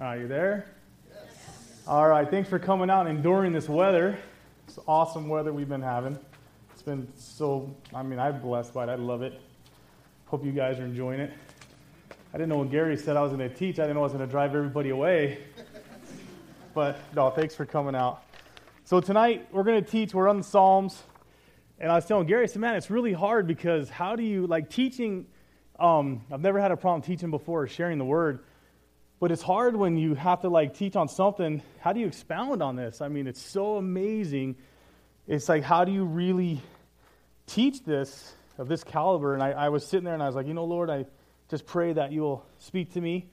Are 0.00 0.16
you 0.16 0.28
there? 0.28 0.64
Yes. 1.10 1.82
All 1.88 2.06
right. 2.06 2.30
Thanks 2.30 2.48
for 2.48 2.60
coming 2.60 2.88
out 2.88 3.08
and 3.08 3.16
enduring 3.16 3.52
this 3.52 3.68
weather. 3.68 4.16
It's 4.68 4.78
awesome 4.86 5.28
weather 5.28 5.52
we've 5.52 5.68
been 5.68 5.82
having. 5.82 6.16
It's 6.72 6.82
been 6.82 7.08
so, 7.16 7.74
I 7.92 8.04
mean, 8.04 8.20
I'm 8.20 8.40
blessed 8.40 8.72
by 8.72 8.84
it. 8.84 8.90
I 8.90 8.94
love 8.94 9.22
it. 9.22 9.40
Hope 10.26 10.44
you 10.44 10.52
guys 10.52 10.78
are 10.78 10.84
enjoying 10.84 11.18
it. 11.18 11.32
I 12.32 12.38
didn't 12.38 12.48
know 12.50 12.58
when 12.58 12.68
Gary 12.68 12.96
said 12.96 13.16
I 13.16 13.22
was 13.22 13.32
going 13.32 13.50
to 13.50 13.52
teach, 13.52 13.80
I 13.80 13.82
didn't 13.82 13.96
know 13.96 14.02
I 14.02 14.04
was 14.04 14.12
going 14.12 14.24
to 14.24 14.30
drive 14.30 14.54
everybody 14.54 14.90
away. 14.90 15.38
But 16.74 17.00
no, 17.16 17.30
thanks 17.30 17.56
for 17.56 17.66
coming 17.66 17.96
out. 17.96 18.22
So 18.84 19.00
tonight 19.00 19.48
we're 19.50 19.64
going 19.64 19.82
to 19.82 19.90
teach, 19.90 20.14
we're 20.14 20.28
on 20.28 20.36
the 20.36 20.44
Psalms. 20.44 21.02
And 21.80 21.90
I 21.90 21.96
was 21.96 22.06
telling 22.06 22.28
Gary, 22.28 22.44
I 22.44 22.46
said, 22.46 22.60
man, 22.60 22.76
it's 22.76 22.88
really 22.88 23.14
hard 23.14 23.48
because 23.48 23.90
how 23.90 24.14
do 24.14 24.22
you, 24.22 24.46
like 24.46 24.70
teaching, 24.70 25.26
um, 25.80 26.22
I've 26.30 26.40
never 26.40 26.60
had 26.60 26.70
a 26.70 26.76
problem 26.76 27.02
teaching 27.02 27.32
before 27.32 27.62
or 27.62 27.66
sharing 27.66 27.98
the 27.98 28.04
word. 28.04 28.44
But 29.20 29.32
it's 29.32 29.42
hard 29.42 29.74
when 29.74 29.96
you 29.96 30.14
have 30.14 30.42
to 30.42 30.48
like 30.48 30.74
teach 30.74 30.94
on 30.94 31.08
something. 31.08 31.62
How 31.80 31.92
do 31.92 32.00
you 32.00 32.06
expound 32.06 32.62
on 32.62 32.76
this? 32.76 33.00
I 33.00 33.08
mean, 33.08 33.26
it's 33.26 33.42
so 33.42 33.76
amazing. 33.76 34.56
It's 35.26 35.48
like, 35.48 35.64
how 35.64 35.84
do 35.84 35.90
you 35.90 36.04
really 36.04 36.60
teach 37.46 37.82
this 37.84 38.32
of 38.58 38.68
this 38.68 38.84
caliber? 38.84 39.34
And 39.34 39.42
I, 39.42 39.50
I 39.50 39.68
was 39.70 39.84
sitting 39.84 40.04
there 40.04 40.14
and 40.14 40.22
I 40.22 40.26
was 40.26 40.36
like, 40.36 40.46
you 40.46 40.54
know, 40.54 40.64
Lord, 40.64 40.88
I 40.88 41.06
just 41.50 41.66
pray 41.66 41.92
that 41.94 42.12
you 42.12 42.20
will 42.20 42.46
speak 42.58 42.92
to 42.92 43.00
me. 43.00 43.28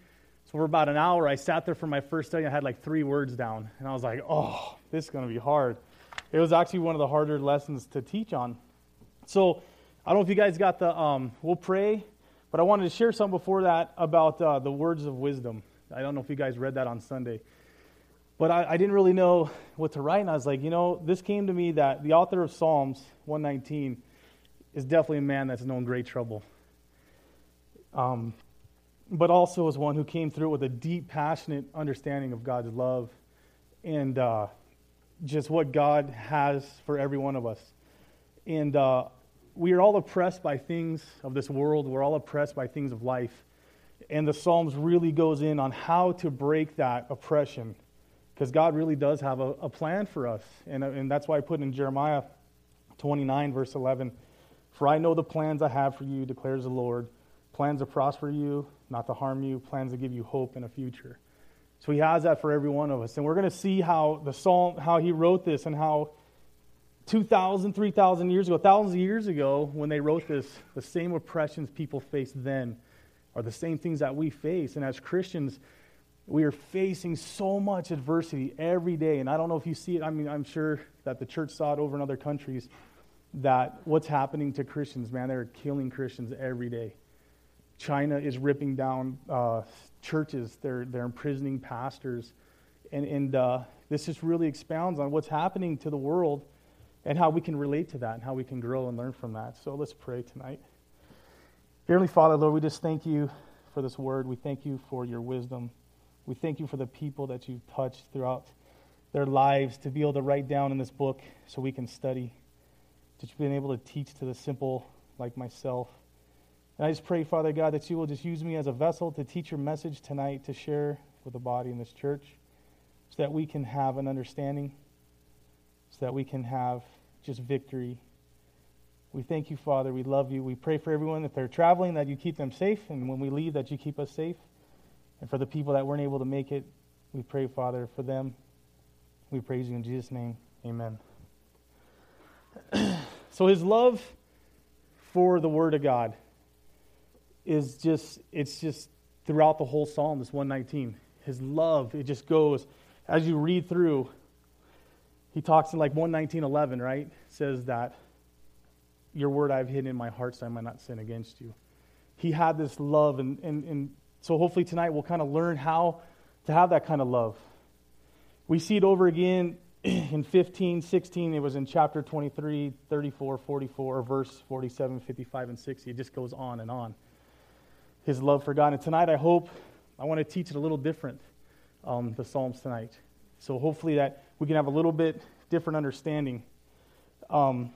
So 0.46 0.54
for 0.54 0.64
about 0.64 0.90
an 0.90 0.98
hour, 0.98 1.28
I 1.28 1.36
sat 1.36 1.66
there 1.66 1.76
for 1.76 1.88
my 1.88 2.02
first 2.02 2.30
study. 2.30 2.48
I 2.48 2.50
had 2.50 2.64
like 2.64 2.82
three 2.82 3.04
words 3.04 3.36
down. 3.36 3.70
And 3.78 3.88
I 3.88 3.94
was 3.94 4.04
like, 4.04 4.22
oh, 4.28 4.76
this 4.90 5.06
is 5.06 5.12
going 5.12 5.28
to 5.28 5.34
be 5.34 5.40
hard. 5.40 5.78
It 6.32 6.40
was 6.40 6.52
actually 6.52 6.80
one 6.80 6.96
of 6.96 7.00
the 7.00 7.08
harder 7.08 7.38
lessons 7.38 7.86
to 7.88 8.02
teach 8.02 8.34
on. 8.34 8.58
So 9.28 9.62
I 10.04 10.12
don't 10.12 10.20
know 10.20 10.24
if 10.24 10.30
you 10.30 10.36
guys 10.36 10.58
got 10.58 10.80
the, 10.80 10.98
um, 10.98 11.32
we'll 11.44 11.56
pray, 11.56 12.04
but 12.50 12.60
I 12.60 12.64
wanted 12.64 12.84
to 12.84 12.90
share 12.90 13.12
something 13.12 13.38
before 13.38 13.64
that 13.64 13.94
about 13.98 14.42
uh, 14.42 14.60
the 14.60 14.72
words 14.72 15.06
of 15.06 15.16
wisdom. 15.16 15.62
I 15.94 16.02
don't 16.02 16.16
know 16.16 16.22
if 16.22 16.30
you 16.30 16.36
guys 16.36 16.58
read 16.58 16.76
that 16.76 16.88
on 16.88 17.00
Sunday. 17.00 17.42
But 18.38 18.52
I, 18.52 18.66
I, 18.72 18.78
didn't 18.78 18.94
really 18.94 19.14
know 19.14 19.50
what 19.78 19.94
to 19.94 20.02
write, 20.02 20.20
and 20.20 20.30
I 20.30 20.34
was 20.34 20.46
like, 20.46 20.62
you 20.62 20.70
know, 20.70 21.02
this 21.06 21.22
came 21.22 21.48
to 21.48 21.54
me 21.54 21.72
that 21.74 22.04
the 22.04 22.14
author 22.14 22.44
of 22.44 22.52
Psalms 22.52 23.02
119 23.26 24.02
is 24.74 24.84
definitely 24.84 25.20
a 25.20 25.22
man 25.22 25.48
that's 25.48 25.64
known 25.64 25.86
great 25.86 26.06
trouble. 26.06 26.44
Um, 27.94 28.34
but 29.10 29.30
also 29.30 29.68
is 29.68 29.78
one 29.78 29.96
who 29.96 30.04
came 30.04 30.30
through 30.30 30.50
with 30.50 30.64
a 30.64 30.70
deep, 30.70 31.08
passionate 31.08 31.66
understanding 31.74 32.34
of 32.34 32.44
God's 32.44 32.74
love 32.74 33.10
and 33.84 34.18
uh, 34.18 34.48
just 35.24 35.50
what 35.50 35.72
God 35.72 36.10
has 36.10 36.68
for 36.86 37.00
every 37.00 37.18
one 37.18 37.36
of 37.36 37.46
us. 37.46 37.60
And 38.46 38.76
uh, 38.76 39.06
we 39.56 39.72
are 39.72 39.80
all 39.80 39.96
oppressed 39.96 40.44
by 40.44 40.58
things 40.58 41.06
of 41.24 41.34
this 41.34 41.50
world, 41.50 41.88
we're 41.88 42.04
all 42.04 42.16
oppressed 42.16 42.56
by 42.56 42.68
things 42.68 42.92
of 42.92 43.04
life. 43.04 43.44
And 44.10 44.28
the 44.28 44.34
Psalms 44.34 44.76
really 44.76 45.12
goes 45.12 45.42
in 45.42 45.60
on 45.60 45.72
how 45.72 46.14
to 46.14 46.30
break 46.30 46.76
that 46.78 47.08
oppression 47.10 47.76
because 48.34 48.52
God 48.52 48.76
really 48.76 48.96
does 48.96 49.22
have 49.22 49.40
a, 49.40 49.52
a 49.62 49.70
plan 49.70 50.06
for 50.06 50.28
us. 50.28 50.44
And, 50.68 50.84
uh, 50.84 50.92
and 50.92 51.10
that's 51.10 51.28
why 51.28 51.38
I 51.38 51.42
put 51.42 51.62
in 51.62 51.72
Jeremiah 51.72 52.24
29, 52.98 53.54
verse 53.54 53.76
11 53.76 54.12
For 54.74 54.88
I 54.88 54.98
know 54.98 55.14
the 55.14 55.24
plans 55.24 55.62
I 55.62 55.70
have 55.70 55.96
for 55.96 56.04
you, 56.04 56.26
declares 56.26 56.64
the 56.64 56.70
Lord 56.70 57.08
plans 57.54 57.80
to 57.80 57.86
prosper 57.86 58.30
you, 58.30 58.68
not 58.90 59.08
to 59.08 59.14
harm 59.14 59.42
you, 59.42 59.60
plans 59.60 59.94
to 59.94 59.98
give 59.98 60.12
you 60.12 60.24
hope 60.24 60.58
and 60.58 60.66
a 60.66 60.70
future. 60.70 61.18
So 61.80 61.94
he 61.94 62.00
has 62.00 62.24
that 62.24 62.42
for 62.42 62.52
every 62.52 62.70
one 62.70 62.92
of 62.92 63.02
us. 63.02 63.16
And 63.16 63.26
we're 63.26 63.36
going 63.36 63.50
to 63.50 63.56
see 63.56 63.80
how 63.80 64.22
the 64.26 64.34
psalm, 64.34 64.78
how 64.78 64.98
he 64.98 65.14
wrote 65.14 65.46
this 65.46 65.66
and 65.66 65.76
how 65.76 66.12
2,000, 67.06 67.74
3,000 67.74 68.30
years 68.30 68.48
ago, 68.48 68.58
thousands 68.58 68.96
of 68.96 69.00
years 69.00 69.28
ago, 69.28 69.70
when 69.74 69.88
they 69.88 70.02
wrote 70.02 70.28
this, 70.28 70.48
the 70.74 70.82
same 70.82 71.14
oppressions 71.14 71.70
people 71.70 72.00
faced 72.00 72.34
then 72.44 72.78
are 73.36 73.42
the 73.42 73.52
same 73.52 73.78
things 73.78 74.00
that 74.00 74.16
we 74.16 74.30
face. 74.30 74.76
And 74.76 74.86
as 74.86 75.00
Christians, 75.00 75.60
we 76.28 76.44
are 76.44 76.52
facing 76.52 77.16
so 77.16 77.60
much 77.60 77.92
adversity 77.92 78.54
every 78.58 78.98
day. 78.98 79.20
And 79.20 79.30
I 79.30 79.38
don't 79.38 79.50
know 79.50 79.58
if 79.58 79.68
you 79.68 79.76
see 79.76 79.98
it. 79.98 80.04
I 80.04 80.10
mean, 80.10 80.28
I'm 80.28 80.44
sure 80.44 80.82
that 81.04 81.20
the 81.20 81.26
church 81.26 81.52
saw 81.52 81.74
it 81.74 81.80
over 81.80 81.96
in 81.96 82.02
other 82.02 82.18
countries 82.18 82.68
that 83.36 83.82
what's 83.84 84.08
happening 84.08 84.54
to 84.54 84.64
Christians, 84.64 85.12
man, 85.12 85.28
they're 85.28 85.46
killing 85.46 85.90
Christians 85.90 86.34
every 86.40 86.70
day. 86.70 86.96
China 87.78 88.18
is 88.18 88.38
ripping 88.38 88.76
down 88.76 89.18
uh, 89.30 89.64
churches, 90.02 90.58
they're, 90.62 90.86
they're 90.86 91.04
imprisoning 91.04 91.60
pastors. 91.60 92.32
And, 92.94 93.06
and 93.06 93.36
uh, 93.36 93.60
this 93.90 94.06
just 94.06 94.24
really 94.24 94.48
expounds 94.48 95.00
on 95.00 95.12
what's 95.12 95.28
happening 95.28 95.78
to 95.80 95.90
the 95.90 95.98
world 95.98 96.46
and 97.04 97.18
how 97.18 97.30
we 97.30 97.42
can 97.42 97.56
relate 97.56 97.90
to 97.90 97.98
that 98.00 98.14
and 98.16 98.24
how 98.24 98.34
we 98.34 98.46
can 98.46 98.60
grow 98.62 98.88
and 98.88 98.98
learn 98.98 99.12
from 99.12 99.34
that. 99.34 99.58
So 99.64 99.76
let's 99.76 99.94
pray 99.94 100.22
tonight. 100.22 100.62
Dearly 101.88 102.08
Father, 102.08 102.36
Lord, 102.36 102.56
we 102.56 102.62
just 102.62 102.82
thank 102.82 103.06
you 103.06 103.30
for 103.76 103.84
this 103.84 104.00
word. 104.00 104.26
We 104.26 104.36
thank 104.36 104.66
you 104.66 104.80
for 104.90 105.06
your 105.06 105.22
wisdom. 105.22 105.70
We 106.26 106.34
thank 106.34 106.60
you 106.60 106.66
for 106.66 106.78
the 106.78 106.88
people 106.88 107.28
that 107.28 107.48
you've 107.48 107.62
touched 107.68 108.06
throughout 108.12 108.48
their 109.14 109.28
lives 109.28 109.78
to 109.80 109.92
be 109.92 110.02
able 110.02 110.14
to 110.14 110.24
write 110.24 110.48
down 110.48 110.72
in 110.72 110.80
this 110.80 110.90
book 110.90 111.22
so 111.46 111.62
we 111.62 111.72
can 111.72 111.86
study. 111.86 112.34
That 113.20 113.30
you've 113.30 113.38
been 113.38 113.54
able 113.54 113.78
to 113.78 113.84
teach 113.86 114.16
to 114.16 114.26
the 114.26 114.34
simple 114.34 114.84
like 115.20 115.38
myself. 115.38 115.88
And 116.80 116.88
I 116.88 116.90
just 116.90 117.06
pray, 117.06 117.24
Father 117.24 117.54
God, 117.54 117.76
that 117.76 117.88
you 117.88 117.98
will 117.98 118.08
just 118.08 118.26
use 118.26 118.44
me 118.44 118.56
as 118.56 118.66
a 118.66 118.72
vessel 118.72 119.12
to 119.12 119.24
teach 119.24 119.52
your 119.52 119.60
message 119.60 120.02
tonight 120.02 120.44
to 120.46 120.54
share 120.54 120.98
with 121.24 121.34
the 121.34 121.40
body 121.40 121.70
in 121.70 121.78
this 121.78 121.94
church 121.94 122.26
so 123.12 123.22
that 123.22 123.32
we 123.32 123.46
can 123.46 123.64
have 123.64 123.98
an 123.98 124.08
understanding, 124.08 124.74
so 125.92 125.98
that 126.00 126.16
we 126.16 126.24
can 126.24 126.46
have 126.46 126.82
just 127.22 127.42
victory 127.42 128.00
we 129.16 129.24
thank 129.24 129.50
you, 129.50 129.56
Father. 129.56 129.94
We 129.94 130.04
love 130.04 130.30
you. 130.30 130.44
We 130.44 130.56
pray 130.56 130.78
for 130.78 130.92
everyone 130.92 131.22
that 131.22 131.34
they're 131.34 131.48
traveling, 131.48 131.94
that 131.94 132.08
you 132.08 132.18
keep 132.18 132.36
them 132.36 132.52
safe, 132.52 132.82
and 132.90 133.08
when 133.08 133.18
we 133.18 133.30
leave, 133.30 133.54
that 133.54 133.72
you 133.72 133.78
keep 133.78 133.98
us 133.98 134.12
safe. 134.12 134.36
And 135.22 135.30
for 135.30 135.38
the 135.38 135.46
people 135.46 135.72
that 135.74 135.88
weren't 135.88 136.02
able 136.02 136.20
to 136.20 136.26
make 136.26 136.52
it, 136.52 136.66
we 137.14 137.24
pray, 137.24 137.48
Father, 137.48 137.88
for 137.96 138.04
them. 138.04 138.36
We 139.32 139.40
praise 139.40 139.70
you 139.70 139.76
in 139.78 139.84
Jesus' 139.84 140.12
name. 140.12 140.36
Amen. 140.66 141.00
so 143.32 143.48
his 143.48 143.64
love 143.64 144.02
for 145.14 145.40
the 145.40 145.48
Word 145.48 145.76
of 145.76 145.82
God 145.82 146.14
is 147.46 147.78
just, 147.78 148.20
it's 148.34 148.60
just 148.60 148.90
throughout 149.26 149.60
the 149.60 149.66
whole 149.66 149.86
psalm, 149.86 150.20
this 150.20 150.34
119. 150.34 150.98
His 151.22 151.42
love, 151.42 151.96
it 151.96 152.04
just 152.04 152.28
goes, 152.28 152.68
as 153.08 153.26
you 153.26 153.38
read 153.38 153.70
through, 153.70 154.10
he 155.34 155.42
talks 155.42 155.72
in 155.72 155.80
like 155.80 155.94
119.11, 155.94 156.82
right? 156.82 157.10
says 157.30 157.64
that 157.66 157.96
your 159.16 159.30
word 159.30 159.50
I've 159.50 159.70
hidden 159.70 159.88
in 159.88 159.96
my 159.96 160.10
heart 160.10 160.36
so 160.36 160.46
I 160.46 160.50
might 160.50 160.66
not 160.66 160.82
sin 160.82 161.00
against 161.00 161.42
you. 161.42 161.56
He 162.18 162.32
had 162.32 162.58
this 162.58 162.80
love, 162.80 163.20
and, 163.20 163.40
and, 163.40 163.64
and 163.64 163.90
so 164.22 164.38
hopefully 164.38 164.66
tonight 164.66 164.92
we'll 164.92 165.04
kind 165.04 165.22
of 165.22 165.30
learn 165.30 165.58
how 165.58 166.02
to 166.46 166.54
have 166.54 166.70
that 166.70 166.86
kind 166.86 167.02
of 167.02 167.08
love. 167.08 167.38
We 168.48 168.60
see 168.60 168.76
it 168.78 168.84
over 168.84 169.08
again 169.08 169.58
in 169.84 170.24
15, 170.24 170.82
16. 170.82 171.34
It 171.34 171.40
was 171.40 171.56
in 171.56 171.66
chapter 171.66 172.02
23, 172.02 172.74
34, 172.90 173.38
44, 173.38 174.04
verse 174.04 174.44
47, 174.50 175.00
55, 175.00 175.50
and 175.50 175.60
60. 175.60 175.92
It 175.92 175.98
just 175.98 176.14
goes 176.14 176.34
on 176.34 176.60
and 176.60 176.70
on. 176.70 176.94
His 178.04 178.22
love 178.22 178.44
for 178.44 178.54
God. 178.54 178.74
And 178.74 178.82
tonight 178.82 179.10
I 179.10 179.16
hope, 179.16 179.50
I 179.98 180.06
want 180.06 180.20
to 180.20 180.24
teach 180.24 180.50
it 180.50 180.56
a 180.56 180.60
little 180.60 180.78
different, 180.78 181.22
um, 181.84 182.14
the 182.16 182.26
Psalms 182.26 182.62
tonight. 182.62 182.92
So 183.40 183.58
hopefully 183.58 183.96
that 183.96 184.26
we 184.40 184.48
can 184.48 184.56
have 184.58 184.68
a 184.68 184.72
little 184.72 184.92
bit 184.92 185.22
different 185.50 185.78
understanding. 185.78 186.44
Um, 187.30 187.72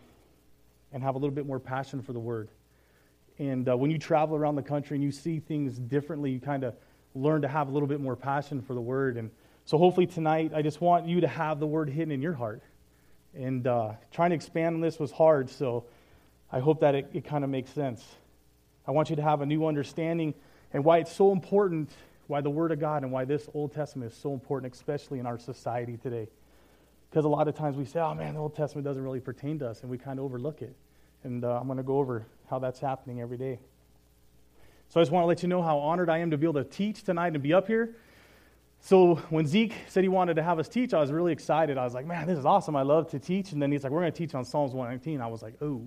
and 0.92 1.04
have 1.04 1.16
a 1.16 1.18
little 1.18 1.34
bit 1.34 1.46
more 1.46 1.60
passion 1.60 2.02
for 2.02 2.14
the 2.14 2.20
word. 2.20 2.50
And 3.38 3.70
uh, 3.70 3.78
when 3.78 3.90
you 3.90 3.98
travel 3.98 4.36
around 4.36 4.56
the 4.56 4.62
country 4.62 4.96
and 4.98 5.04
you 5.04 5.12
see 5.12 5.40
things 5.40 5.78
differently, 5.78 6.32
you 6.32 6.40
kind 6.40 6.64
of 6.64 6.76
learn 7.16 7.42
to 7.42 7.48
have 7.48 7.70
a 7.70 7.72
little 7.72 7.88
bit 7.88 8.02
more 8.02 8.16
passion 8.16 8.62
for 8.62 8.74
the 8.74 8.82
word. 8.82 9.18
And 9.18 9.32
so 9.66 9.78
hopefully 9.78 10.08
tonight, 10.08 10.52
I 10.54 10.62
just 10.62 10.82
want 10.82 11.08
you 11.08 11.22
to 11.22 11.28
have 11.28 11.60
the 11.60 11.68
word 11.68 11.90
hidden 11.90 12.12
in 12.12 12.22
your 12.22 12.34
heart. 12.34 12.62
And 13.34 13.66
uh, 13.68 13.94
trying 14.12 14.32
to 14.32 14.36
expand 14.36 14.76
on 14.76 14.82
this 14.82 15.00
was 15.00 15.12
hard, 15.12 15.50
so 15.50 15.86
I 16.52 16.60
hope 16.60 16.82
that 16.82 16.96
it, 16.96 17.10
it 17.14 17.26
kind 17.26 17.44
of 17.44 17.50
makes 17.50 17.72
sense. 17.72 18.04
I 18.88 18.92
want 18.92 19.10
you 19.10 19.16
to 19.18 19.22
have 19.22 19.42
a 19.42 19.46
new 19.46 19.68
understanding 19.68 20.34
and 20.74 20.84
why 20.84 20.98
it's 20.98 21.14
so 21.14 21.32
important, 21.32 21.92
why 22.28 22.42
the 22.42 22.50
Word 22.50 22.72
of 22.72 22.80
God 22.80 23.04
and 23.04 23.12
why 23.12 23.26
this 23.26 23.48
Old 23.54 23.74
Testament 23.74 24.12
is 24.12 24.18
so 24.18 24.34
important, 24.34 24.74
especially 24.74 25.20
in 25.20 25.26
our 25.26 25.38
society 25.38 25.98
today. 25.98 26.28
Because 27.10 27.26
a 27.26 27.30
lot 27.30 27.48
of 27.48 27.56
times 27.56 27.76
we 27.76 27.86
say, 27.86 28.00
oh 28.00 28.14
man, 28.14 28.36
the 28.36 28.40
Old 28.40 28.56
Testament 28.56 28.86
doesn't 28.86 29.04
really 29.04 29.20
pertain 29.20 29.58
to 29.60 29.70
us, 29.70 29.82
and 29.82 29.90
we 29.90 29.98
kind 29.98 30.20
of 30.20 30.26
overlook 30.26 30.62
it. 30.62 30.76
And 31.24 31.44
uh, 31.44 31.60
I'm 31.60 31.66
going 31.66 31.78
to 31.78 31.84
go 31.84 31.98
over 31.98 32.26
how 32.50 32.60
that's 32.60 32.80
happening 32.80 33.20
every 33.20 33.38
day. 33.38 33.60
So 34.90 35.00
I 35.00 35.04
just 35.04 35.12
want 35.12 35.24
to 35.24 35.28
let 35.28 35.44
you 35.44 35.50
know 35.50 35.62
how 35.62 35.78
honored 35.80 36.10
I 36.10 36.20
am 36.20 36.32
to 36.32 36.38
be 36.38 36.46
able 36.46 36.64
to 36.64 36.70
teach 36.70 37.04
tonight 37.04 37.34
and 37.34 37.44
be 37.44 37.54
up 37.54 37.68
here. 37.68 37.96
So 38.82 39.16
when 39.30 39.46
Zeke 39.46 39.74
said 39.88 40.04
he 40.04 40.08
wanted 40.08 40.36
to 40.36 40.44
have 40.44 40.58
us 40.58 40.70
teach, 40.70 40.94
I 40.94 41.00
was 41.00 41.12
really 41.12 41.34
excited. 41.34 41.78
I 41.78 41.84
was 41.84 41.94
like, 41.94 42.06
man, 42.06 42.28
this 42.28 42.40
is 42.40 42.46
awesome. 42.46 42.76
I 42.76 42.82
love 42.84 43.10
to 43.12 43.20
teach. 43.20 43.52
And 43.52 43.62
then 43.62 43.72
he's 43.72 43.84
like, 43.84 43.92
we're 43.92 44.00
going 44.00 44.12
to 44.12 44.18
teach 44.18 44.34
on 44.34 44.46
Psalms 44.46 44.72
119. 44.74 45.22
I 45.22 45.28
was 45.28 45.44
like, 45.44 45.56
oh, 45.62 45.86